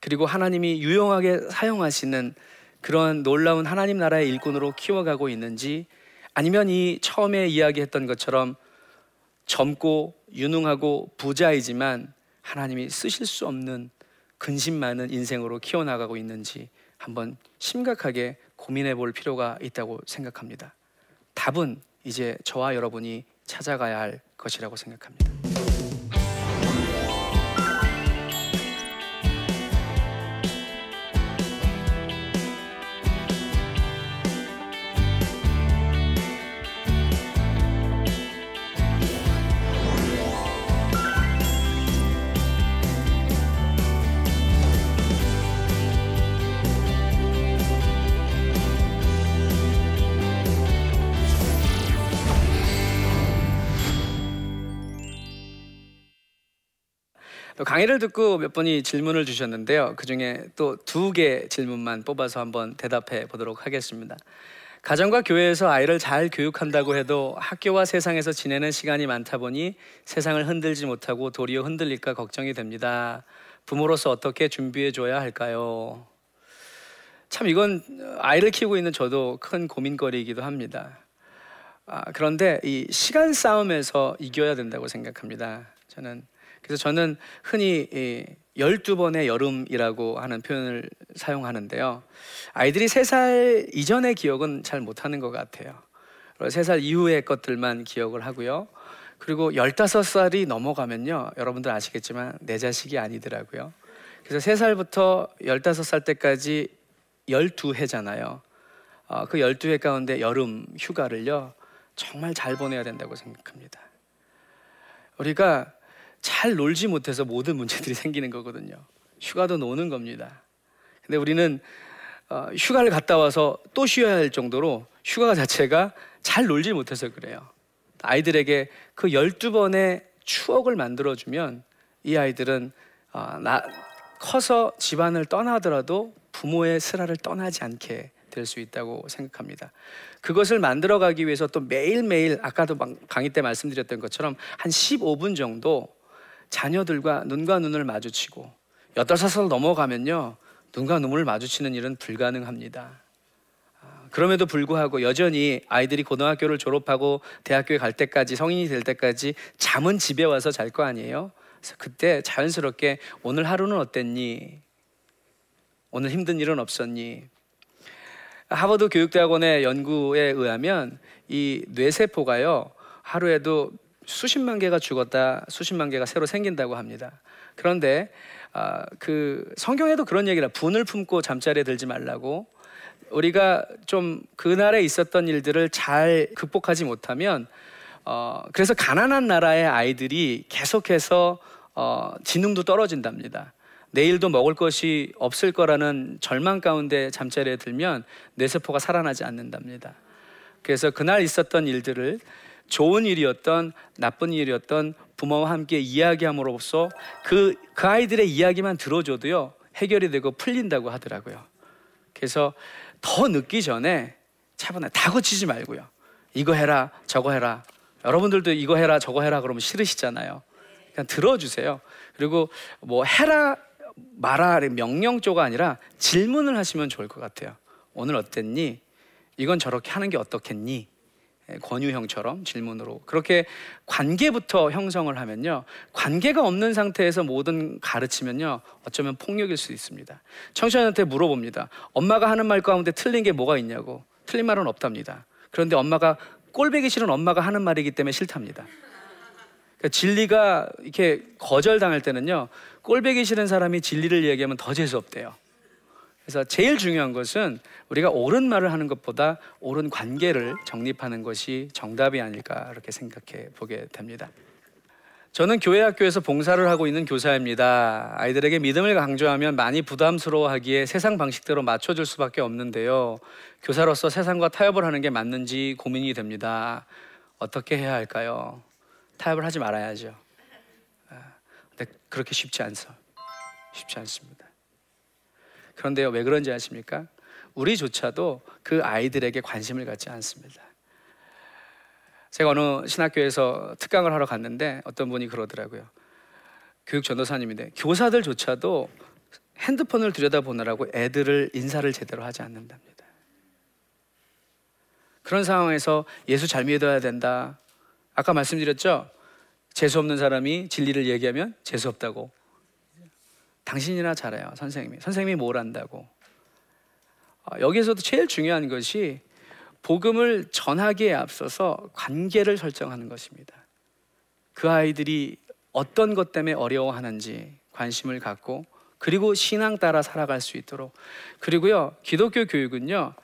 그리고 0.00 0.26
하나님이 0.26 0.82
유용하게 0.82 1.48
사용하시는 1.50 2.34
그런 2.80 3.22
놀라운 3.22 3.66
하나님 3.66 3.98
나라의 3.98 4.28
일꾼으로 4.30 4.72
키워가고 4.76 5.28
있는지 5.28 5.86
아니면 6.34 6.68
이 6.68 6.98
처음에 7.00 7.48
이야기했던 7.48 8.06
것처럼 8.06 8.54
젊고 9.46 10.14
유능하고 10.32 11.10
부자이지만 11.16 12.12
하나님이 12.42 12.90
쓰실 12.90 13.26
수 13.26 13.46
없는 13.46 13.90
근심 14.38 14.74
많은 14.74 15.10
인생으로 15.10 15.58
키워나가고 15.58 16.16
있는지 16.16 16.68
한번 16.96 17.36
심각하게 17.58 18.36
고민해 18.56 18.94
볼 18.94 19.12
필요가 19.12 19.58
있다고 19.60 20.00
생각합니다. 20.06 20.74
답은 21.34 21.80
이제 22.04 22.36
저와 22.44 22.74
여러분이 22.74 23.24
찾아가야 23.44 23.98
할 23.98 24.20
것이라고 24.36 24.76
생각합니다. 24.76 25.37
또 57.58 57.64
강의를 57.64 57.98
듣고 57.98 58.38
몇 58.38 58.52
분이 58.52 58.84
질문을 58.84 59.24
주셨는데요. 59.24 59.94
그 59.96 60.06
중에 60.06 60.44
또 60.54 60.76
두 60.86 61.12
개 61.12 61.48
질문만 61.48 62.04
뽑아서 62.04 62.38
한번 62.38 62.76
대답해 62.76 63.26
보도록 63.26 63.66
하겠습니다. 63.66 64.16
가정과 64.82 65.22
교회에서 65.22 65.68
아이를 65.68 65.98
잘 65.98 66.30
교육한다고 66.32 66.94
해도 66.94 67.34
학교와 67.36 67.84
세상에서 67.84 68.30
지내는 68.30 68.70
시간이 68.70 69.08
많다 69.08 69.38
보니 69.38 69.74
세상을 70.04 70.46
흔들지 70.46 70.86
못하고 70.86 71.30
도리어 71.30 71.62
흔들릴까 71.62 72.14
걱정이 72.14 72.52
됩니다. 72.54 73.24
부모로서 73.66 74.10
어떻게 74.10 74.46
준비해 74.46 74.92
줘야 74.92 75.20
할까요? 75.20 76.06
참 77.28 77.48
이건 77.48 77.82
아이를 78.20 78.52
키우고 78.52 78.76
있는 78.76 78.92
저도 78.92 79.38
큰 79.40 79.66
고민거리이기도 79.66 80.44
합니다. 80.44 81.00
아, 81.86 82.04
그런데 82.12 82.60
이 82.62 82.86
시간 82.90 83.32
싸움에서 83.32 84.14
이겨야 84.20 84.54
된다고 84.54 84.86
생각합니다. 84.86 85.66
저는 85.88 86.22
그래서 86.68 86.82
저는 86.82 87.16
흔히 87.42 87.88
이 87.92 88.24
12번의 88.58 89.26
여름이라고 89.26 90.20
하는 90.20 90.42
표현을 90.42 90.88
사용하는데요. 91.16 92.02
아이들이 92.52 92.86
3살 92.86 93.74
이전의 93.74 94.14
기억은 94.14 94.62
잘 94.62 94.80
못하는 94.80 95.18
것 95.18 95.30
같아요. 95.30 95.80
3살 96.38 96.82
이후의 96.82 97.24
것들만 97.24 97.84
기억을 97.84 98.26
하고요. 98.26 98.68
그리고 99.16 99.52
15살이 99.52 100.46
넘어가면요. 100.46 101.30
여러분들 101.38 101.70
아시겠지만 101.70 102.38
내 102.40 102.58
자식이 102.58 102.98
아니더라고요. 102.98 103.72
그래서 104.24 104.50
3살부터 104.50 105.28
15살 105.40 106.04
때까지 106.04 106.68
12회잖아요. 107.28 108.42
어, 109.06 109.24
그 109.26 109.38
12회 109.38 109.80
가운데 109.80 110.20
여름 110.20 110.66
휴가를요. 110.78 111.54
정말 111.96 112.34
잘 112.34 112.56
보내야 112.56 112.82
된다고 112.82 113.16
생각합니다. 113.16 113.80
우리가 115.16 115.72
잘 116.20 116.54
놀지 116.54 116.88
못해서 116.88 117.24
모든 117.24 117.56
문제들이 117.56 117.94
생기는 117.94 118.30
거거든요. 118.30 118.76
휴가도 119.20 119.56
노는 119.56 119.88
겁니다. 119.88 120.42
근데 121.02 121.16
우리는 121.16 121.60
어, 122.28 122.48
휴가를 122.56 122.90
갔다 122.90 123.16
와서 123.16 123.58
또 123.72 123.86
쉬어야 123.86 124.16
할 124.16 124.30
정도로 124.30 124.86
휴가 125.04 125.34
자체가 125.34 125.92
잘 126.22 126.46
놀지 126.46 126.72
못해서 126.74 127.08
그래요. 127.08 127.48
아이들에게 128.02 128.68
그 128.94 129.08
12번의 129.08 130.04
추억을 130.24 130.76
만들어주면 130.76 131.64
이 132.04 132.16
아이들은 132.16 132.72
어, 133.12 133.38
나, 133.40 133.62
커서 134.20 134.72
집안을 134.78 135.24
떠나더라도 135.24 136.14
부모의 136.32 136.80
슬하를 136.80 137.16
떠나지 137.16 137.64
않게 137.64 138.10
될 138.30 138.46
수 138.46 138.60
있다고 138.60 139.06
생각합니다. 139.08 139.72
그것을 140.20 140.58
만들어가기 140.58 141.26
위해서 141.26 141.46
또 141.46 141.60
매일매일 141.60 142.38
아까도 142.42 142.76
강의 143.08 143.30
때 143.30 143.42
말씀드렸던 143.42 143.98
것처럼 144.00 144.36
한 144.56 144.70
15분 144.70 145.36
정도 145.36 145.88
자녀들과 146.50 147.24
눈과 147.24 147.58
눈을 147.58 147.84
마주치고 147.84 148.52
여덟 148.96 149.16
살 149.16 149.48
넘어가면요 149.48 150.36
눈과 150.74 150.98
눈을 150.98 151.24
마주치는 151.24 151.74
일은 151.74 151.96
불가능합니다. 151.96 153.00
아, 153.80 154.06
그럼에도 154.10 154.46
불구하고 154.46 155.02
여전히 155.02 155.60
아이들이 155.68 156.02
고등학교를 156.02 156.58
졸업하고 156.58 157.20
대학교에 157.44 157.78
갈 157.78 157.92
때까지 157.92 158.36
성인이 158.36 158.68
될 158.68 158.82
때까지 158.82 159.34
잠은 159.56 159.98
집에 159.98 160.24
와서 160.24 160.50
잘 160.50 160.70
거 160.70 160.82
아니에요. 160.82 161.32
그래서 161.60 161.74
그때 161.78 162.22
자연스럽게 162.22 162.98
오늘 163.22 163.44
하루는 163.44 163.78
어땠니? 163.78 164.60
오늘 165.90 166.10
힘든 166.10 166.38
일은 166.38 166.58
없었니? 166.58 167.24
하버드 168.48 168.88
교육대학원의 168.88 169.64
연구에 169.64 170.30
의하면 170.30 170.98
이 171.28 171.64
뇌세포가요 171.68 172.70
하루에도 173.02 173.72
수십만 174.08 174.58
개가 174.58 174.78
죽었다, 174.78 175.44
수십만 175.48 175.90
개가 175.90 176.06
새로 176.06 176.24
생긴다고 176.24 176.76
합니다. 176.76 177.12
그런데 177.56 178.10
아, 178.54 178.86
그 178.98 179.52
성경에도 179.58 180.06
그런 180.06 180.26
얘기라 180.28 180.48
분을 180.48 180.84
품고 180.84 181.20
잠자리에 181.20 181.62
들지 181.62 181.84
말라고 181.84 182.46
우리가 183.10 183.66
좀 183.84 184.22
그날에 184.36 184.80
있었던 184.80 185.28
일들을 185.28 185.68
잘 185.68 186.28
극복하지 186.34 186.84
못하면 186.84 187.46
어, 188.06 188.44
그래서 188.52 188.72
가난한 188.72 189.26
나라의 189.26 189.66
아이들이 189.66 190.46
계속해서 190.48 191.38
어, 191.74 192.14
지능도 192.24 192.62
떨어진답니다. 192.62 193.52
내일도 193.90 194.30
먹을 194.30 194.54
것이 194.54 195.12
없을 195.18 195.52
거라는 195.52 196.16
절망 196.22 196.62
가운데 196.62 197.10
잠자리에 197.10 197.56
들면 197.56 198.04
뇌세포가 198.36 198.78
살아나지 198.78 199.24
않는답니다. 199.24 199.94
그래서 200.62 200.90
그날 200.90 201.20
있었던 201.20 201.66
일들을 201.66 202.20
좋은 202.68 203.06
일이었던 203.06 203.72
나쁜 203.96 204.32
일이었던 204.32 204.94
부모와 205.16 205.50
함께 205.50 205.78
이야기함으로써 205.78 206.90
그, 207.24 207.54
그 207.74 207.86
아이들의 207.86 208.30
이야기만 208.30 208.76
들어줘도요 208.76 209.54
해결이 209.76 210.10
되고 210.10 210.30
풀린다고 210.32 210.90
하더라고요. 210.90 211.44
그래서 212.14 212.52
더 213.00 213.28
늦기 213.28 213.62
전에 213.62 214.14
차분하게 214.56 214.92
다 214.92 215.10
고치지 215.12 215.46
말고요. 215.46 215.86
이거 216.34 216.52
해라, 216.52 216.90
저거 217.06 217.32
해라. 217.32 217.62
여러분들도 218.04 218.52
이거 218.52 218.76
해라, 218.76 218.98
저거 218.98 219.22
해라 219.22 219.40
그러면 219.40 219.60
싫으시잖아요. 219.60 220.42
그냥 220.92 221.06
들어주세요. 221.06 221.80
그리고 222.16 222.48
뭐 222.80 223.04
해라, 223.04 223.56
말아 224.16 224.60
명령조가 224.60 225.42
아니라 225.42 225.78
질문을 225.98 226.56
하시면 226.56 226.88
좋을 226.88 227.08
것 227.08 227.20
같아요. 227.20 227.56
오늘 227.94 228.16
어땠니? 228.16 228.80
이건 229.36 229.58
저렇게 229.58 229.90
하는 229.90 230.10
게 230.10 230.16
어떻겠니? 230.16 230.88
예, 231.50 231.58
권유형처럼 231.58 232.44
질문으로. 232.44 233.00
그렇게 233.06 233.44
관계부터 233.86 234.70
형성을 234.70 235.16
하면요 235.18 235.64
관계가 235.92 236.46
없는 236.46 236.74
상태에서 236.74 237.22
모든 237.22 237.80
가르치면요 237.80 238.60
어쩌면 238.84 239.16
폭력일 239.16 239.56
수 239.56 239.72
있습니다. 239.72 240.22
청소년한테 240.54 241.04
물어봅니다. 241.04 241.68
엄마가 241.92 242.30
하는 242.30 242.46
말 242.46 242.60
가운데 242.60 242.90
틀린 242.92 243.22
게 243.22 243.32
뭐가 243.32 243.58
있냐고. 243.58 244.04
틀린 244.26 244.46
말은 244.46 244.66
없답니다. 244.66 245.24
그런데 245.50 245.76
엄마가 245.76 246.18
꼴배기 246.52 246.90
싫은 246.90 247.08
엄마가 247.08 247.40
하는 247.40 247.62
말이기 247.62 247.92
때문에 247.92 248.12
싫답니다. 248.12 248.66
그러니까 249.78 249.88
진리가 249.90 250.68
이렇게 250.82 251.22
거절당할 251.38 252.00
때는요 252.00 252.48
꼴배기 252.82 253.24
싫은 253.24 253.46
사람이 253.46 253.80
진리를 253.80 254.24
얘기하면 254.24 254.56
더 254.56 254.74
재수없대요 254.74 255.34
그래서 256.28 256.44
제일 256.44 256.76
중요한 256.76 257.14
것은 257.14 257.58
우리가 257.88 258.10
옳은 258.10 258.50
말을 258.50 258.70
하는 258.70 258.86
것보다 258.86 259.38
옳은 259.60 259.88
관계를 259.88 260.56
정립하는 260.66 261.22
것이 261.22 261.70
정답이 261.72 262.20
아닐까 262.20 262.68
이렇게 262.70 262.92
생각해 262.92 263.48
보게 263.54 263.86
됩니다. 263.92 264.28
저는 265.32 265.58
교회 265.58 265.80
학교에서 265.80 266.20
봉사를 266.20 266.68
하고 266.68 266.86
있는 266.86 267.06
교사입니다. 267.06 268.12
아이들에게 268.18 268.58
믿음을 268.58 268.94
강조하면 268.94 269.56
많이 269.56 269.80
부담스러워하기에 269.80 270.84
세상 270.84 271.16
방식대로 271.16 271.62
맞춰줄 271.62 272.04
수밖에 272.04 272.42
없는데요. 272.42 273.20
교사로서 273.62 274.10
세상과 274.10 274.50
타협을 274.50 274.84
하는 274.84 275.00
게 275.00 275.08
맞는지 275.08 275.76
고민이 275.78 276.12
됩니다. 276.12 276.84
어떻게 277.38 277.78
해야 277.78 277.94
할까요? 277.94 278.62
타협을 279.16 279.46
하지 279.46 279.60
말아야죠. 279.60 280.14
아, 281.08 281.22
근데 281.74 281.90
그렇게 282.10 282.34
쉽지 282.34 282.62
않죠. 282.62 282.94
쉽지 283.72 283.98
않습니다. 284.00 284.37
그런데요, 285.78 286.10
왜 286.10 286.24
그런지 286.24 286.50
아십니까? 286.50 287.06
우리조차도 287.54 288.42
그 288.64 288.82
아이들에게 288.82 289.40
관심을 289.40 289.84
갖지 289.84 290.10
않습니다. 290.10 290.60
제가 292.32 292.50
어느 292.50 292.86
신학교에서 292.86 293.76
특강을 293.78 294.12
하러 294.12 294.26
갔는데 294.26 294.82
어떤 294.84 295.08
분이 295.08 295.28
그러더라고요. 295.28 295.88
교육 296.84 297.04
전도사님인데 297.04 297.70
교사들조차도 297.76 298.88
핸드폰을 299.58 300.12
들여다보느라고 300.12 300.88
애들을 300.92 301.50
인사를 301.54 301.90
제대로 301.92 302.24
하지 302.24 302.42
않는답니다. 302.42 303.04
그런 305.22 305.44
상황에서 305.44 306.06
예수 306.28 306.48
잘 306.48 306.64
믿어야 306.64 306.98
된다. 306.98 307.60
아까 308.14 308.32
말씀드렸죠? 308.32 309.08
재수 309.74 310.00
없는 310.00 310.16
사람이 310.16 310.70
진리를 310.70 311.06
얘기하면 311.06 311.54
재수 311.62 311.88
없다고. 311.88 312.32
당신이나 313.68 314.14
잘해요, 314.14 314.50
선생님이. 314.56 315.00
선생님이 315.00 315.36
뭘 315.36 315.58
안다고. 315.58 316.08
어, 317.44 317.60
여기서도 317.60 318.00
제일 318.00 318.26
중요한 318.26 318.68
것이 318.68 319.20
복음을 319.82 320.46
전하기에 320.50 321.12
앞서서 321.12 321.90
관계를 321.92 322.56
설정하는 322.56 323.10
것입니다. 323.10 323.54
그 324.54 324.70
아이들이 324.70 325.36
어떤 325.72 326.14
것 326.14 326.32
때문에 326.32 326.54
어려워하는지 326.54 327.58
관심을 327.72 328.20
갖고 328.20 328.64
그리고 328.96 329.34
신앙 329.34 329.76
따라 329.78 330.02
살아갈 330.02 330.40
수 330.40 330.56
있도록 330.56 330.92
그리고요 331.38 331.94
기독교 332.02 332.46
교육은요 332.46 333.14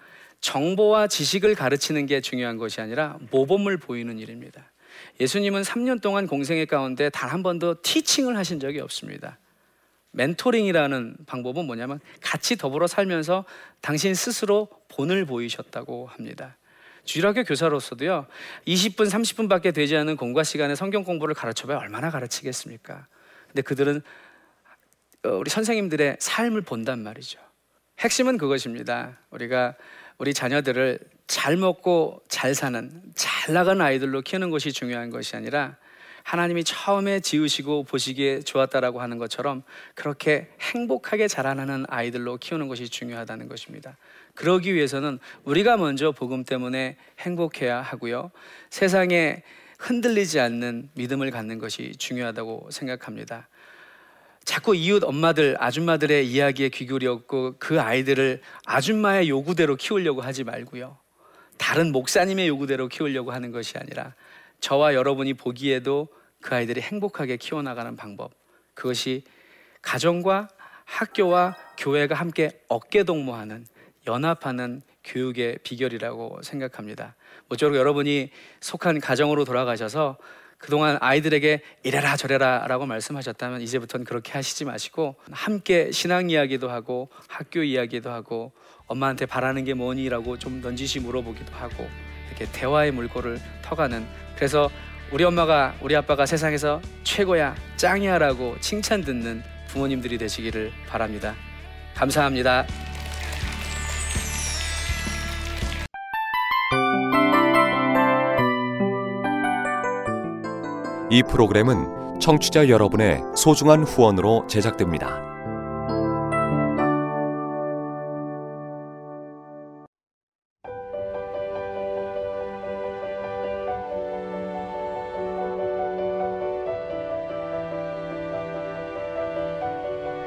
정보와 0.40 1.08
지식을 1.08 1.56
가르치는 1.56 2.06
게 2.06 2.20
중요한 2.20 2.58
것이 2.58 2.80
아니라 2.80 3.18
모범을 3.32 3.78
보이는 3.78 4.18
일입니다. 4.18 4.70
예수님은 5.18 5.62
3년 5.62 6.00
동안 6.00 6.26
공생애 6.28 6.66
가운데 6.66 7.08
단 7.08 7.30
한 7.30 7.42
번도 7.42 7.80
티칭을 7.82 8.36
하신 8.36 8.60
적이 8.60 8.80
없습니다. 8.80 9.38
멘토링이라는 10.14 11.16
방법은 11.26 11.66
뭐냐면 11.66 12.00
같이 12.20 12.56
더불어 12.56 12.86
살면서 12.86 13.44
당신 13.80 14.14
스스로 14.14 14.68
본을 14.88 15.26
보이셨다고 15.26 16.06
합니다. 16.06 16.56
주일학교 17.04 17.44
교사로서도요, 17.44 18.26
20분, 18.66 19.10
30분밖에 19.10 19.74
되지 19.74 19.96
않은 19.96 20.16
공과 20.16 20.42
시간에 20.42 20.74
성경 20.74 21.04
공부를 21.04 21.34
가르쳐봐야 21.34 21.76
얼마나 21.78 22.10
가르치겠습니까? 22.10 23.06
근데 23.48 23.62
그들은 23.62 24.00
어, 25.24 25.28
우리 25.30 25.50
선생님들의 25.50 26.16
삶을 26.18 26.62
본단 26.62 27.02
말이죠. 27.02 27.38
핵심은 27.98 28.38
그것입니다. 28.38 29.18
우리가 29.30 29.74
우리 30.18 30.34
자녀들을 30.34 30.98
잘 31.26 31.56
먹고 31.56 32.22
잘 32.28 32.54
사는 32.54 32.90
잘 33.14 33.54
나가는 33.54 33.80
아이들로 33.80 34.22
키우는 34.22 34.50
것이 34.50 34.72
중요한 34.72 35.10
것이 35.10 35.36
아니라 35.36 35.76
하나님이 36.24 36.64
처음에 36.64 37.20
지으시고 37.20 37.84
보시기에 37.84 38.40
좋았다라고 38.40 39.00
하는 39.02 39.18
것처럼 39.18 39.62
그렇게 39.94 40.48
행복하게 40.58 41.28
자라나는 41.28 41.84
아이들로 41.88 42.38
키우는 42.38 42.66
것이 42.66 42.88
중요하다는 42.88 43.46
것입니다. 43.46 43.96
그러기 44.34 44.74
위해서는 44.74 45.18
우리가 45.44 45.76
먼저 45.76 46.12
복음 46.12 46.42
때문에 46.42 46.96
행복해야 47.20 47.82
하고요. 47.82 48.30
세상에 48.70 49.42
흔들리지 49.78 50.40
않는 50.40 50.88
믿음을 50.94 51.30
갖는 51.30 51.58
것이 51.58 51.92
중요하다고 51.98 52.70
생각합니다. 52.70 53.48
자꾸 54.44 54.74
이웃 54.74 55.04
엄마들, 55.04 55.56
아줌마들의 55.58 56.26
이야기에 56.26 56.70
귀 56.70 56.86
기울였고 56.86 57.56
그 57.58 57.80
아이들을 57.80 58.40
아줌마의 58.64 59.28
요구대로 59.28 59.76
키우려고 59.76 60.22
하지 60.22 60.42
말고요. 60.42 60.96
다른 61.58 61.92
목사님의 61.92 62.48
요구대로 62.48 62.88
키우려고 62.88 63.32
하는 63.32 63.52
것이 63.52 63.76
아니라 63.78 64.14
저와 64.60 64.94
여러분이 64.94 65.34
보기에도 65.34 66.08
그 66.40 66.54
아이들이 66.54 66.80
행복하게 66.80 67.36
키워나가는 67.36 67.96
방법. 67.96 68.32
그것이 68.74 69.24
가정과 69.82 70.48
학교와 70.84 71.56
교회가 71.78 72.14
함께 72.14 72.62
어깨동무하는 72.68 73.66
연합하는 74.06 74.82
교육의 75.04 75.58
비결이라고 75.62 76.40
생각합니다. 76.42 77.14
모쪼록 77.48 77.76
여러분이 77.76 78.30
속한 78.60 79.00
가정으로 79.00 79.44
돌아가셔서 79.44 80.18
그동안 80.58 80.96
아이들에게 81.00 81.60
이래라 81.82 82.16
저래라 82.16 82.66
라고 82.66 82.86
말씀하셨다면 82.86 83.60
이제부터는 83.60 84.06
그렇게 84.06 84.32
하시지 84.32 84.64
마시고 84.64 85.16
함께 85.30 85.90
신앙 85.92 86.30
이야기도 86.30 86.70
하고 86.70 87.10
학교 87.28 87.62
이야기도 87.62 88.10
하고 88.10 88.52
엄마한테 88.86 89.26
바라는 89.26 89.64
게 89.64 89.74
뭐니 89.74 90.08
라고 90.08 90.38
좀 90.38 90.62
넌지시 90.62 91.00
물어보기도 91.00 91.52
하고 91.54 91.86
이렇게 92.36 92.50
대화의 92.52 92.92
물꼬를 92.92 93.40
터가는 93.62 94.06
그래서 94.36 94.70
우리 95.10 95.24
엄마가 95.24 95.74
우리 95.80 95.94
아빠가 95.94 96.26
세상에서 96.26 96.80
최고야 97.04 97.54
짱이야라고 97.76 98.56
칭찬 98.60 99.02
듣는 99.02 99.42
부모님들이 99.68 100.18
되시기를 100.18 100.72
바랍니다. 100.88 101.34
감사합니다. 101.94 102.66
이 111.10 111.22
프로그램은 111.22 112.18
청취자 112.20 112.68
여러분의 112.68 113.20
소중한 113.36 113.84
후원으로 113.84 114.46
제작됩니다. 114.48 115.33